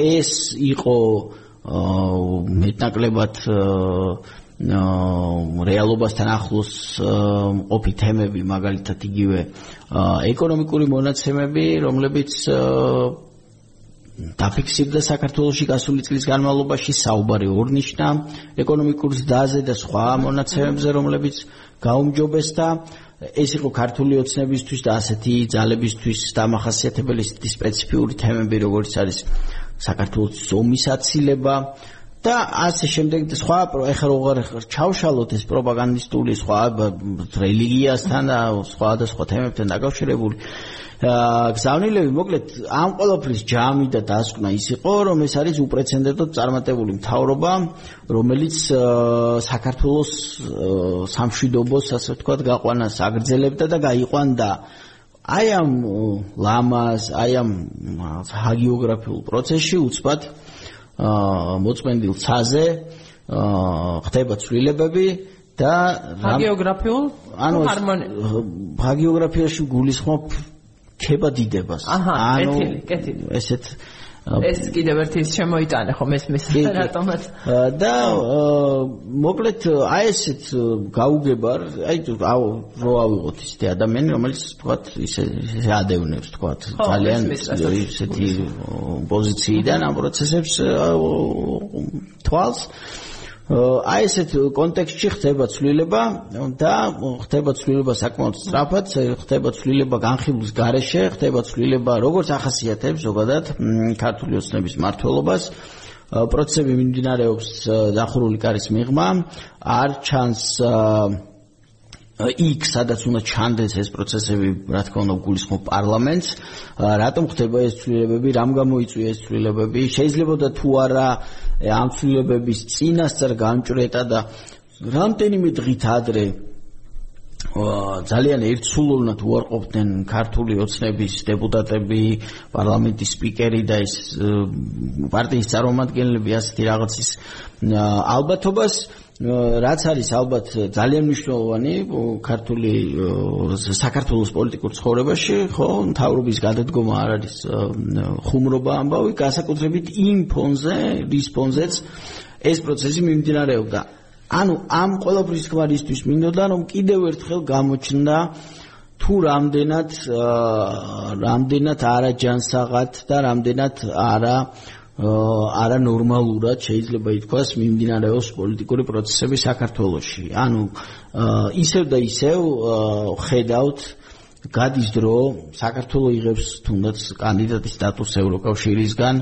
ეს 0.00 0.30
იყო 0.56 0.98
მეტნაკლებად 2.64 3.34
რეალობასთან 4.54 6.28
ახლოს 6.30 6.72
ყოფი 7.02 7.92
თემები, 7.98 8.40
მაგალითად 8.46 8.98
იგივე 9.02 9.40
ეკონომიკური 10.30 10.86
მონაცემები, 10.94 11.64
რომლებიც 11.82 12.30
დაფიქსირდა 14.14 15.00
საქართველოსი 15.02 15.64
გასული 15.66 16.04
წლის 16.06 16.24
განმავლობაში 16.30 16.92
საუბარი 16.94 17.48
ორნიშნა 17.50 18.10
ეკონომიკურ 18.62 19.10
ზრდაზე 19.18 19.60
და 19.66 19.74
სხვა 19.74 20.06
მონაცემებზე, 20.22 20.88
რომლებიც 20.94 21.36
გაუმჯობესდა. 21.82 22.66
ეს 23.24 23.50
იყო 23.58 23.68
ქართული 23.74 24.14
ოცნებისთვის 24.20 24.80
და 24.84 24.90
ასეთი 25.00 25.34
ძალებისთვის 25.54 26.20
დამახასიათებელი 26.36 27.24
სპეციფიური 27.24 28.14
თემები, 28.20 28.56
როგორც 28.66 28.92
არის 29.00 29.18
საქართველოს 29.80 30.46
ომის 30.54 30.84
აცილება 30.94 31.54
და 32.24 32.36
ასე 32.66 32.88
შემდეგ 32.88 33.34
სხვა 33.36 33.58
ეხლა 33.92 34.08
როგორ 34.08 34.38
ჩავშალოთ 34.72 35.34
ეს 35.36 35.42
პროპაგანდისტული 35.50 36.32
სხვა 36.40 36.60
რელიგიასთან 37.44 38.32
და 38.32 38.38
სხვა 38.72 38.90
და 39.00 39.04
სხვა 39.12 39.24
თემებთან 39.32 39.66
დაკავშირებული. 39.74 40.36
გზავნილები 41.04 42.10
მოკლედ 42.16 42.46
ამ 42.70 42.90
ყოველფრის 42.96 43.40
ჯამი 43.50 43.86
და 43.92 44.00
დასკვნა 44.08 44.48
ის 44.56 44.66
იყო 44.78 44.92
რომ 45.10 45.18
ეს 45.26 45.34
არის 45.40 45.56
უპრეცედენტოდ 45.66 46.30
წარმატებული 46.38 46.92
მთავრობა 46.96 47.52
რომელიც 48.16 48.56
საქართველოს 49.48 50.12
სამშვიდობოს 51.16 51.86
ასე 51.98 52.10
ვთქვათ 52.14 52.40
გაყვანას 52.48 52.96
აგრძელებდა 53.04 53.66
და 53.74 53.78
გაიყვანდა 53.84 54.48
აი 55.24 55.46
ამ 55.60 55.70
ლამას 56.46 57.10
აი 57.16 57.32
ამ 57.42 57.50
ჰაგიოგრაფიულ 58.44 59.20
პროცესში 59.28 59.76
უცბად 59.88 60.20
მოწმენდილ 60.98 62.14
ცაზე 62.22 62.64
ხდება 64.06 64.34
ცვლილებები 64.38 65.06
და 65.58 65.74
ჰაგიოგრაფიულ 66.22 67.04
ანუ 67.34 67.58
ჰაგიოგრაფიაში 68.78 69.62
გულისხმობ 69.74 70.22
ქება 71.04 71.28
დიდებას. 71.34 71.82
ანუ 71.88 72.54
კეთილი, 72.86 73.26
ესეთ 73.38 73.64
ეს 74.24 74.60
კიდევ 74.72 75.00
ერთი 75.04 75.22
შემოიტანე 75.28 75.94
ხომ 75.98 76.12
ეს 76.16 76.24
მის 76.32 76.44
რატომაც 76.72 77.26
და 77.76 77.92
მოკლედ 79.24 79.66
აი 79.84 80.08
ესეთ 80.12 80.46
გაუგებარ 80.96 81.66
აი 81.92 81.98
რო 82.08 82.94
ავიღოთ 83.04 83.42
ისეთი 83.44 83.68
ადამიანი 83.74 84.16
რომელიც 84.16 84.44
თქვა 84.64 84.76
ისე 85.04 85.22
ადევნებს 85.80 86.32
თქვა 86.38 86.52
ძალიან 86.80 87.28
ისეთი 87.36 88.30
პოზიციიდან 89.12 89.88
ამ 89.88 89.94
პროცესებს 90.00 90.52
თვალს 92.24 92.60
აი 93.44 94.06
ესეთ 94.08 94.30
კონტექსტში 94.56 95.08
ხდება 95.12 95.46
ცვლილება 95.52 96.02
და 96.56 96.74
ხდება 97.28 97.52
ცვლილება 97.52 97.92
საკმაოდ 97.92 98.38
სწრაფად, 98.40 98.86
ხდება 99.20 99.52
ცვლილება 99.52 99.98
განხილვის 100.00 100.52
გარეშე, 100.56 101.02
ხდება 101.12 101.44
ცვლილება 101.44 101.98
როგორც 102.00 102.32
ახასიათებს 102.40 103.04
ზოგადად 103.04 103.44
ქართული 104.00 104.40
ოცნების 104.40 104.74
მართლობას. 104.80 105.42
პროცესები 106.14 106.72
მიმდინარეობს 106.78 107.48
დახურული 107.92 108.38
კარის 108.40 108.72
მიღმა, 108.72 109.08
არ 109.60 109.90
ჩანს 110.00 110.42
იქ 112.14 112.62
სადაც 112.62 113.00
უნდა 113.10 113.20
ჩანდეს 113.26 113.74
ეს 113.74 113.88
პროცესები, 113.90 114.48
რა 114.70 114.82
თქმა 114.86 115.00
უნდა, 115.02 115.14
გულისხმობ 115.26 115.62
პარლამენტს. 115.66 116.28
რატომ 116.78 117.24
ხდება 117.34 117.58
ეს 117.66 117.74
ცვლილებები? 117.82 118.28
რამ 118.38 118.50
გამოიწვია 118.54 119.08
ეს 119.10 119.18
ცვლილებები? 119.26 119.82
შეიძლება 119.98 120.34
და 120.38 120.48
თუ 120.54 120.68
არა 120.84 121.08
ამ 121.74 121.88
ცვლილებების 121.90 122.58
წინასწარ 122.70 123.32
გამჭრეტა 123.34 124.02
და 124.06 124.18
რამდენიმე 124.94 125.48
დღით 125.58 125.82
ადრე 125.90 126.26
ძალიან 127.54 128.40
ერთსულოვნად 128.50 129.20
უარყოფდნენ 129.20 129.88
ქართული 130.08 130.54
ოცნების 130.64 131.14
დეპუტატები, 131.28 132.02
პარლამენტის 132.54 133.10
სპიკერი 133.14 133.62
და 133.68 133.76
ეს 133.84 133.94
პარტიის 135.12 135.50
წარმომადგენლები 135.52 136.30
ასეთი 136.40 136.62
რაღაცის 136.70 137.10
ალბათობას 138.16 138.74
რაც 139.14 139.80
არის 139.86 140.08
ალბათ 140.10 140.46
ძალიან 140.74 141.04
მნიშვნელოვანი 141.06 141.74
ქართული 142.18 142.72
საქართველოს 143.78 144.30
პოლიტიკურ 144.34 144.72
ცხოვრებაში, 144.74 145.36
ხო, 145.54 145.68
თავრობის 145.94 146.38
გადადგომა 146.42 146.94
არ 146.98 147.10
არის 147.14 147.36
ხუმრობა 148.26 148.72
ამბავი, 148.82 149.12
განსაკუთრებით 149.14 149.86
იმ 149.94 150.18
ფონზე, 150.34 150.76
რის 151.06 151.26
ფონზეც 151.30 151.72
ეს 152.42 152.58
პროცესი 152.66 153.00
მიმდინარეობდა. 153.06 153.80
ანუ 154.34 154.54
ამ 154.82 154.90
ყოველფრის 155.04 155.46
ხვარისთვის 155.46 156.00
მინდოდა 156.10 156.44
რომ 156.50 156.60
კიდევ 156.74 157.00
ერთხელ 157.14 157.40
გამოჩნდა 157.54 158.16
თუ 158.98 159.14
რამდენად 159.30 159.90
რამდენად 161.22 161.80
არაჯანსაღად 161.94 162.92
და 163.06 163.16
რამდენად 163.28 163.76
არა 163.94 164.34
არა 164.34 164.36
ნორმალურად 164.98 166.58
შეიძლება 166.62 167.10
ითქვას 167.18 167.48
მიმდინარეობს 167.58 168.28
პოლიტიკური 168.38 168.82
პროცესები 168.86 169.36
საქართველოში. 169.42 170.24
ანუ 170.38 170.62
ისევ 171.58 171.84
და 171.90 171.98
ისევ 171.98 172.38
ხედავთ 173.18 173.80
გადის 174.52 174.88
დრო 174.92 175.16
საქართველოს 175.56 176.14
იღებს 176.14 176.46
თუნდაც 176.66 176.98
კანდიდატის 177.16 177.74
სტატუსს 177.74 178.18
ევროკავშირისგან 178.22 179.16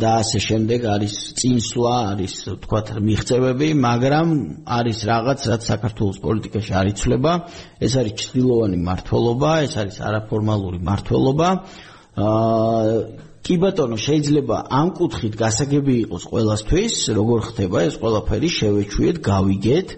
და 0.00 0.10
ასე 0.24 0.38
შემდეგ 0.40 0.80
არის 0.88 1.14
წინსვლა, 1.38 1.94
არის 2.16 2.34
თქვათ 2.64 2.86
მიღწევები, 3.04 3.68
მაგრამ 3.76 4.28
არის 4.64 4.98
რაღაც 5.04 5.40
რაც 5.52 5.62
საქართველოს 5.68 6.18
პოლიტიკაში 6.24 6.72
არ 6.72 6.86
იცლება, 6.96 7.32
ეს 7.78 7.92
არის 8.00 8.14
ჩრდილოვანი 8.16 8.78
მართლობა, 8.88 9.50
ეს 9.68 9.74
არის 9.76 9.96
არაფორმალური 10.08 10.78
მართლობა. 10.82 11.48
აა 12.18 13.27
კი 13.48 13.56
ბატონო, 13.56 13.96
შეიძლება 13.96 14.56
ამ 14.76 14.88
კუთხით 14.92 15.34
გასაგები 15.40 15.94
იყოს 16.04 16.24
ყველასთვის, 16.28 16.94
როგორ 17.16 17.38
ხდება 17.48 17.78
ეს 17.88 17.94
ყველაფერი, 17.96 18.48
შევეჩვიეთ, 18.58 19.16
გავიგეთ. 19.24 19.88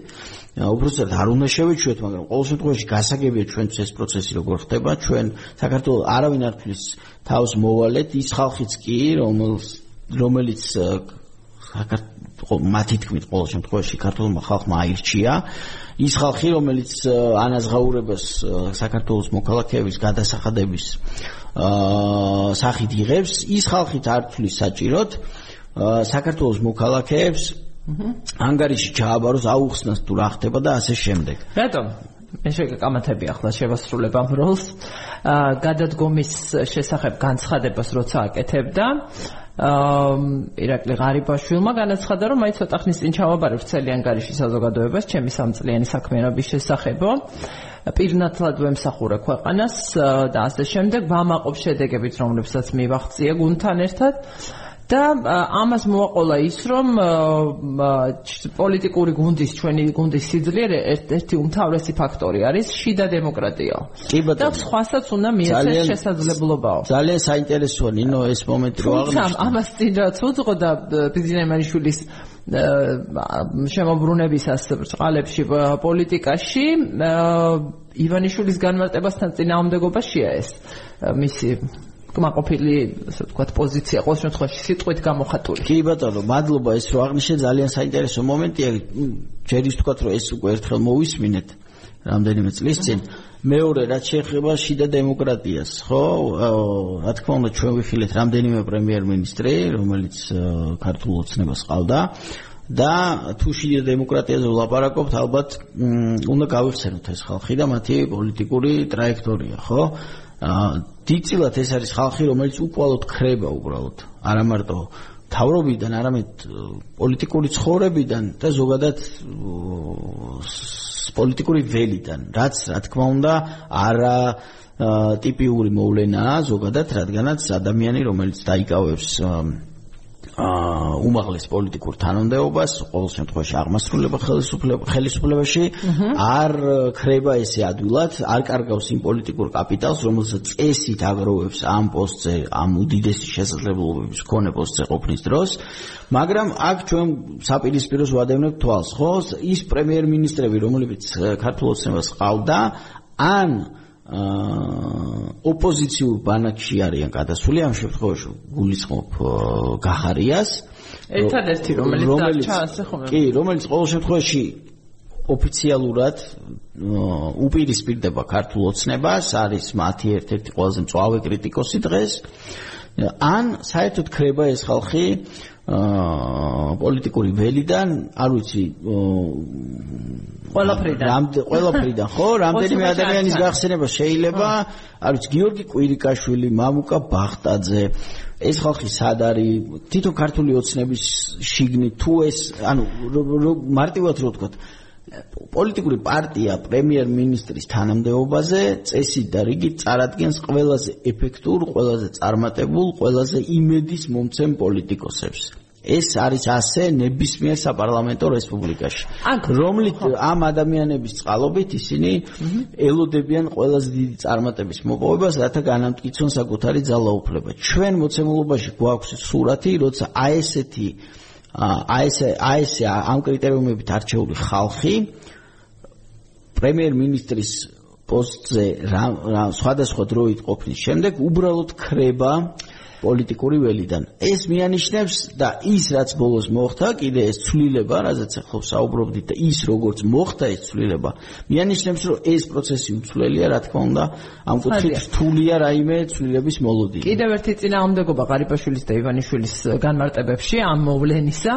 უბრალოდ 0.71 1.11
არ 1.19 1.27
უნდა 1.35 1.47
შევეჩვიეთ, 1.55 1.99
მაგრამ 2.05 2.23
ყოველ 2.31 2.45
შემთხვევაში 2.51 2.85
გასაგებია 2.95 3.45
ჩვენთვის 3.51 3.79
ეს 3.83 3.91
პროცესი 3.97 4.31
როგორ 4.39 4.55
ხდება. 4.63 4.91
ჩვენ 5.03 5.25
საქართველოს 5.59 6.07
არავინ 6.15 6.41
არ 6.47 6.55
თulis 6.63 6.81
თავს 7.27 7.51
მოვალეთ, 7.59 8.09
ის 8.21 8.27
ხალხიც 8.39 8.71
კი, 8.83 8.99
რომელიც 9.19 9.67
რომელიც 10.11 10.61
საქართველოს 10.71 12.67
მათი 12.75 12.97
თქმით 13.03 13.25
ყოველ 13.31 13.47
შემთხვევაში 13.53 13.95
ქართულმა 14.01 14.41
ხალხმა 14.43 14.75
აირჩია 14.83 15.33
ის 16.01 16.13
ხალხი 16.19 16.49
რომელიც 16.57 16.91
ანაზღაურებას 17.45 18.25
საქართველოს 18.75 19.29
მოქალაქეების 19.37 19.97
გადასახადების 20.01 20.85
სახით 21.51 22.91
იღებს 22.95 23.43
ის 23.51 23.65
ხალხით 23.67 24.05
არ 24.07 24.21
თulis 24.31 24.55
საჭიროდ 24.61 25.17
საქართველოს 26.07 26.59
მოქალაქეებს 26.63 27.43
ანგარიში 28.39 28.91
ჩააბაროს 28.95 29.45
აუხსნას 29.51 29.99
თუ 30.07 30.13
რა 30.15 30.27
ხდება 30.37 30.59
და 30.63 30.71
ასე 30.79 30.95
შემდეგ. 30.95 31.37
რატომ? 31.57 31.85
მე 32.31 32.51
შეგეკამათები 32.55 33.25
ახლა 33.27 33.49
შევასრულებ 33.51 34.13
ამ 34.15 34.27
როლს. 34.39 34.63
აა 35.27 35.49
გადადგომის 35.65 36.31
შესახებ 36.71 37.13
განცხადებას 37.19 37.89
როცა 37.97 38.17
აკეთებდა 38.31 38.85
აა 39.59 40.15
ირაკლი 40.63 40.93
ღარიბაშვილმა 41.01 41.71
განაცხადა 41.81 42.25
რომ 42.31 42.39
აი 42.47 42.51
ცოტა 42.55 42.77
ხნის 42.81 42.97
წინ 43.03 43.11
ჩავაბარებ 43.17 43.61
ცელი 43.67 43.89
ანგარიში 43.97 44.33
საზოგადოებას 44.39 45.05
ჩემი 45.11 45.31
სამწლიანი 45.35 45.87
საქმიანობის 45.91 46.47
შესახებო 46.55 47.11
პირნათლად 47.89 48.61
ვემსახურე 48.61 49.17
ქვეყანას 49.25 49.77
და 50.33 50.39
ასე 50.47 50.63
შემდეგ 50.73 51.07
ვამაყობ 51.09 51.55
შედეგებით 51.65 52.19
რომლებსაც 52.21 52.73
მივახციე 52.77 53.33
გუნთან 53.41 53.77
ერთად 53.87 54.13
და 54.91 55.01
ამას 55.61 55.85
მოაყოლა 55.87 56.37
ის 56.43 56.57
რომ 56.67 56.87
პოლიტიკური 58.57 59.11
გუნდის 59.15 59.51
ჩვენი 59.59 59.83
გუნდის 59.95 60.25
სიძლიერე 60.31 60.79
ერთ-ერთი 60.93 61.39
უმთავრესი 61.39 61.93
ფაქტორი 61.95 62.39
არის 62.49 62.73
შიდა 62.75 63.05
დემოკრატია. 63.15 63.77
კი 64.11 64.19
ბატონო. 64.27 64.41
და 64.41 64.47
სხვასაც 64.63 65.05
უნდა 65.15 65.29
მიეცეს 65.39 65.79
შესაძლებლობაო. 65.91 66.81
ძალიან 66.91 67.19
საინტერესოა 67.29 67.91
ნინო 67.99 68.19
ეს 68.33 68.41
მომენტი 68.51 68.81
რო 68.83 68.91
აღნიშნე. 69.01 69.39
ამას 69.47 69.67
წინ 69.79 69.91
რაც 70.01 70.17
უძღო 70.27 70.53
და 70.63 70.69
ბიზნესმენიშვილის 71.15 71.99
შემოbrunებისას 73.75 74.63
წყალებში 74.91 75.43
პოლიტიკაში 75.85 76.65
ივანიშვილის 78.01 78.57
განმარტებასთან 78.65 79.29
წინააღმდეგობაშია 79.37 80.29
ეს 80.41 80.49
მისი 81.21 81.49
კმაყოფილი 82.11 82.75
ასე 83.07 83.23
ვთქვათ 83.29 83.51
პოზიცია 83.55 84.01
ყოველ 84.03 84.19
შემთხვევაში 84.21 84.59
სიტყვით 84.67 84.99
გამოხატული. 85.05 85.63
კი 85.63 85.77
ბატონო, 85.87 86.21
მადლობა 86.27 86.71
ეს 86.75 86.87
რო 86.91 86.99
აღნიშნე 87.07 87.35
ძალიან 87.45 87.69
საინტერესო 87.71 88.21
მომენტია. 88.27 88.69
ჯერ 89.47 89.63
ის 89.71 89.75
ვთქვათ 89.79 89.99
რომ 90.03 90.11
ეს 90.19 90.25
უკვე 90.35 90.49
ერთხელ 90.55 90.79
მოვისმინეთ. 90.91 91.47
რამდენიმე 92.05 92.51
წლის 92.57 92.77
წინ. 92.81 92.99
მეორე 93.41 93.81
რაც 93.89 94.03
შეეხება 94.09 94.51
შიდა 94.57 94.85
დემოკრატიას, 94.93 95.71
ხო? 95.85 96.03
რა 97.01 97.11
თქმა 97.17 97.33
უნდა, 97.41 97.49
ჩვენ 97.57 97.73
ვიხილეთ 97.77 98.11
რამდენიმე 98.17 98.59
პრემიერ-მინისტრი, 98.69 99.53
რომელიც 99.77 100.15
ქართულ 100.81 101.13
ოცნებას 101.21 101.61
ყავდა. 101.69 101.99
და 102.71 103.35
თუ 103.35 103.49
შიდა 103.51 103.81
დემოკრატიაზე 103.83 104.47
ვლაპარაკობთ, 104.47 105.13
ალბათ 105.19 105.49
უნდა 106.23 106.45
გავიხსენოთ 106.55 107.05
ეს 107.11 107.21
ხალხი 107.27 107.55
და 107.59 107.65
მათი 107.67 107.95
პოლიტიკური 108.07 108.71
ტრაექტორია, 108.87 109.57
ხო? 109.59 109.81
აა 110.39 110.69
დიდწილად 111.03 111.55
ეს 111.59 111.69
არის 111.75 111.91
ხალხი, 111.97 112.23
რომელიც 112.31 112.55
უკვალოდ 112.63 113.03
ხრება 113.11 113.49
უბრალოდ, 113.51 113.97
არა 114.23 114.43
მარტო 114.47 114.79
თავრობიდან, 115.31 115.91
არამედ 115.99 116.31
პოლიტიკური 116.95 117.47
ცხოვრებიდან 117.55 118.23
და 118.39 118.47
ზოგადად 118.55 118.97
პოლიტიკური 121.17 121.61
ველიდან, 121.73 122.25
რაც 122.35 122.55
რა 122.71 122.79
თქმა 122.87 123.05
უნდა 123.15 123.33
არა 123.85 124.15
ტიპიური 125.21 125.69
მოვლენაა 125.77 126.37
ზოგადად, 126.49 126.93
რადგანაც 126.99 127.41
ადამიანი, 127.59 128.01
რომელიც 128.07 128.39
დაიკავებს 128.47 129.09
უმაღლეს 130.41 131.45
პოლიტიკურ 131.51 131.97
თანამდებობას, 132.01 132.71
ყოველ 132.91 133.09
შემთხვევაში 133.15 133.55
აღმასრულება 133.61 134.17
ხელისუფლებაში 134.89 135.63
არ 136.17 136.51
ხრება 136.97 137.35
ესე 137.41 137.61
ადვილად, 137.67 138.21
არ 138.25 138.41
კარგავს 138.49 138.87
იმ 138.95 138.99
პოლიტიკურ 139.05 139.51
კაპიტალს, 139.53 139.99
რომელსაც 140.07 140.53
წესით 140.55 141.01
აგროვებს 141.11 141.59
ამ 141.67 141.85
პოსტზე, 141.93 142.35
ამ 142.51 142.69
უდიდესი 142.81 143.27
შესაძლებლობების 143.35 144.21
მქონე 144.25 144.49
პოსტზე 144.57 144.83
ყოფნის 144.91 145.21
დროს, 145.27 145.49
მაგრამ 146.11 146.47
აქ 146.71 146.77
ჩვენ 146.89 147.07
საპირისპიროს 147.45 148.11
ვადევნებთ 148.17 148.57
თვალს, 148.61 148.89
ხო? 148.97 149.11
ის 149.41 149.59
პრემიერ-მინისტრები, 149.71 150.57
რომლებიც 150.65 151.03
ქართულ 151.41 151.67
ოცნებას 151.75 152.07
ყავდა, 152.17 152.59
ან 153.21 153.49
ოპოზიციურ 154.11 156.17
ბანაკში 156.25 156.81
არიან 156.83 157.11
გადასული 157.15 157.61
ამ 157.63 157.75
შემთხვევაში 157.79 158.31
გულისხმობ 158.57 159.07
გახარიას. 159.85 160.49
ერთადერთი 161.21 161.71
რომელიც 161.79 162.43
ჩანს 162.43 162.75
ხომ? 162.91 163.05
კი 163.07 163.21
რომელიც 163.31 163.63
ყოველ 163.71 163.87
შემთხვევაში 163.93 164.43
ოფიციალურად 165.31 166.17
უპირისპირდება 167.47 168.23
ქართულ 168.27 168.61
ოცნებას 168.71 169.27
არის 169.31 169.65
მათი 169.79 170.07
ერთ-ერთი 170.19 170.49
ყველაზე 170.55 170.79
მწვავე 170.83 171.17
კრიტიკოსი 171.23 171.79
დღეს. 171.87 172.11
ან 173.23 173.63
საერთოდ 173.63 174.07
ხრება 174.11 174.43
ეს 174.51 174.67
ხალხი 174.67 175.05
აა 175.15 175.50
პოლიტიკური 175.61 177.31
ველიდან, 177.37 177.89
არ 178.17 178.29
ვიცი, 178.33 178.63
ყველაფრიდან. 180.51 181.05
რამდენ 181.05 181.43
ყველაფრიდან, 181.51 182.07
ხო? 182.15 182.29
რამდენიმე 182.45 182.83
ადამიანის 182.91 183.35
გახსენება 183.37 183.87
შეიძლება, 183.93 184.49
არ 185.05 185.11
ვიცი, 185.15 185.27
გიორგი 185.35 185.63
კვირიკაშვილი, 185.69 186.49
მამუკა 186.57 186.97
ბახტაძე, 187.13 187.83
ეს 188.41 188.57
ხალხი 188.57 188.87
სად 188.89 189.19
არის? 189.21 189.53
თვითონ 189.93 190.13
ქართული 190.17 190.51
ოცნების 190.57 191.03
შიგნით 191.45 191.93
თუ 192.01 192.13
ეს, 192.25 192.39
ანუ 192.65 192.83
მარტივად 193.69 194.15
რო 194.17 194.29
ვთქვა, 194.33 194.49
პოლიტიკური 195.51 195.97
პარტია 196.07 196.53
პრემიერ-მინისტრის 196.67 197.65
თანამდებობაზე 197.73 198.61
წესით 198.87 199.27
და 199.33 199.41
რიგით 199.49 199.81
წარადგენს 199.83 200.37
ყველაზე 200.45 200.91
ეფექტურ, 201.11 201.65
ყველაზე 201.73 202.07
წარმატებულ, 202.19 202.87
ყველაზე 202.99 203.39
იმედის 203.57 204.03
მომცემ 204.15 204.51
პოლიტიკოსებს. 204.61 205.41
ეს 205.81 206.07
არის 206.13 206.43
ასე 206.53 206.83
ნებისმიერ 206.93 207.57
საპარლამენტო 207.57 208.27
რესპუბლიკაში. 208.37 209.03
რომლით 209.49 209.97
ამ 210.13 210.39
ადამიანების 210.51 211.13
წყალობით 211.19 211.69
ისინი 211.73 212.11
ელოდებიან 212.77 213.45
ყველაზე 213.49 213.89
დიდი 213.97 214.15
წარმატების 214.23 214.79
მოპოვებას, 214.85 215.33
რათა 215.41 215.61
განამტკიცონ 215.71 216.29
საკუთარი 216.37 216.81
ძალაუფლება. 216.85 217.49
ჩვენ 217.57 217.93
მოცემულობაში 217.97 218.69
გვაქვს 218.77 219.09
სურათი, 219.25 219.71
როცა 219.81 220.05
აი 220.13 220.33
ესეთი 220.41 220.87
აი 221.51 222.07
ეს 222.07 222.17
აი 222.39 222.63
ეს 222.63 222.73
ამ 222.87 223.21
კრიტერიუმებით 223.27 223.89
არჩეული 223.91 224.35
ხალხი 224.39 224.95
პრემიერ-მინისტრის 226.61 227.51
პოსტზე 228.07 228.65
რა 228.91 229.43
სხვადასხვა 229.59 230.05
დროით 230.13 230.39
ყოფნის 230.47 230.79
შემდეგ 230.85 231.19
უბრალოდ 231.27 231.75
ხრება 231.79 232.31
პოლიტიკური 233.01 233.57
ველიდან. 233.65 234.03
ეს 234.21 234.41
მიანიშნებს 234.51 235.15
და 235.41 235.49
ის 235.65 235.85
რაც 235.95 236.09
ბოლოს 236.21 236.47
მოხდა, 236.53 236.87
კიდე 237.01 237.21
ეს 237.31 237.37
ცვლილება, 237.49 237.97
რაზეც 238.05 238.33
ახლა 238.41 238.59
საუბრობდით 238.61 239.25
და 239.31 239.35
ის 239.41 239.57
როგორც 239.65 239.99
მოხდა 240.05 240.45
ეს 240.53 240.61
ცვლილება, 240.69 241.09
მიანიშნებს, 241.49 242.01
რომ 242.09 242.17
ეს 242.33 242.43
პროცესი 242.51 242.89
უცვლელია, 243.01 243.45
რა 243.51 243.59
თქმა 243.65 243.81
უნდა, 243.89 244.03
ამ 244.45 244.57
კუთხით 244.61 244.95
რთულია 245.01 245.55
რაიმე 245.65 245.97
ცვლილების 246.13 246.57
მოლოდინი. 246.61 247.03
კიდევ 247.09 247.29
ერთი 247.41 247.53
წინააღმდეგობა 247.61 248.23
ღარიბაშვილის 248.29 248.83
და 248.85 248.93
ივანიშვილის 249.01 249.55
განმარტებებში 249.81 250.57
ამ 250.61 250.79
მოვლენისა 250.85 251.53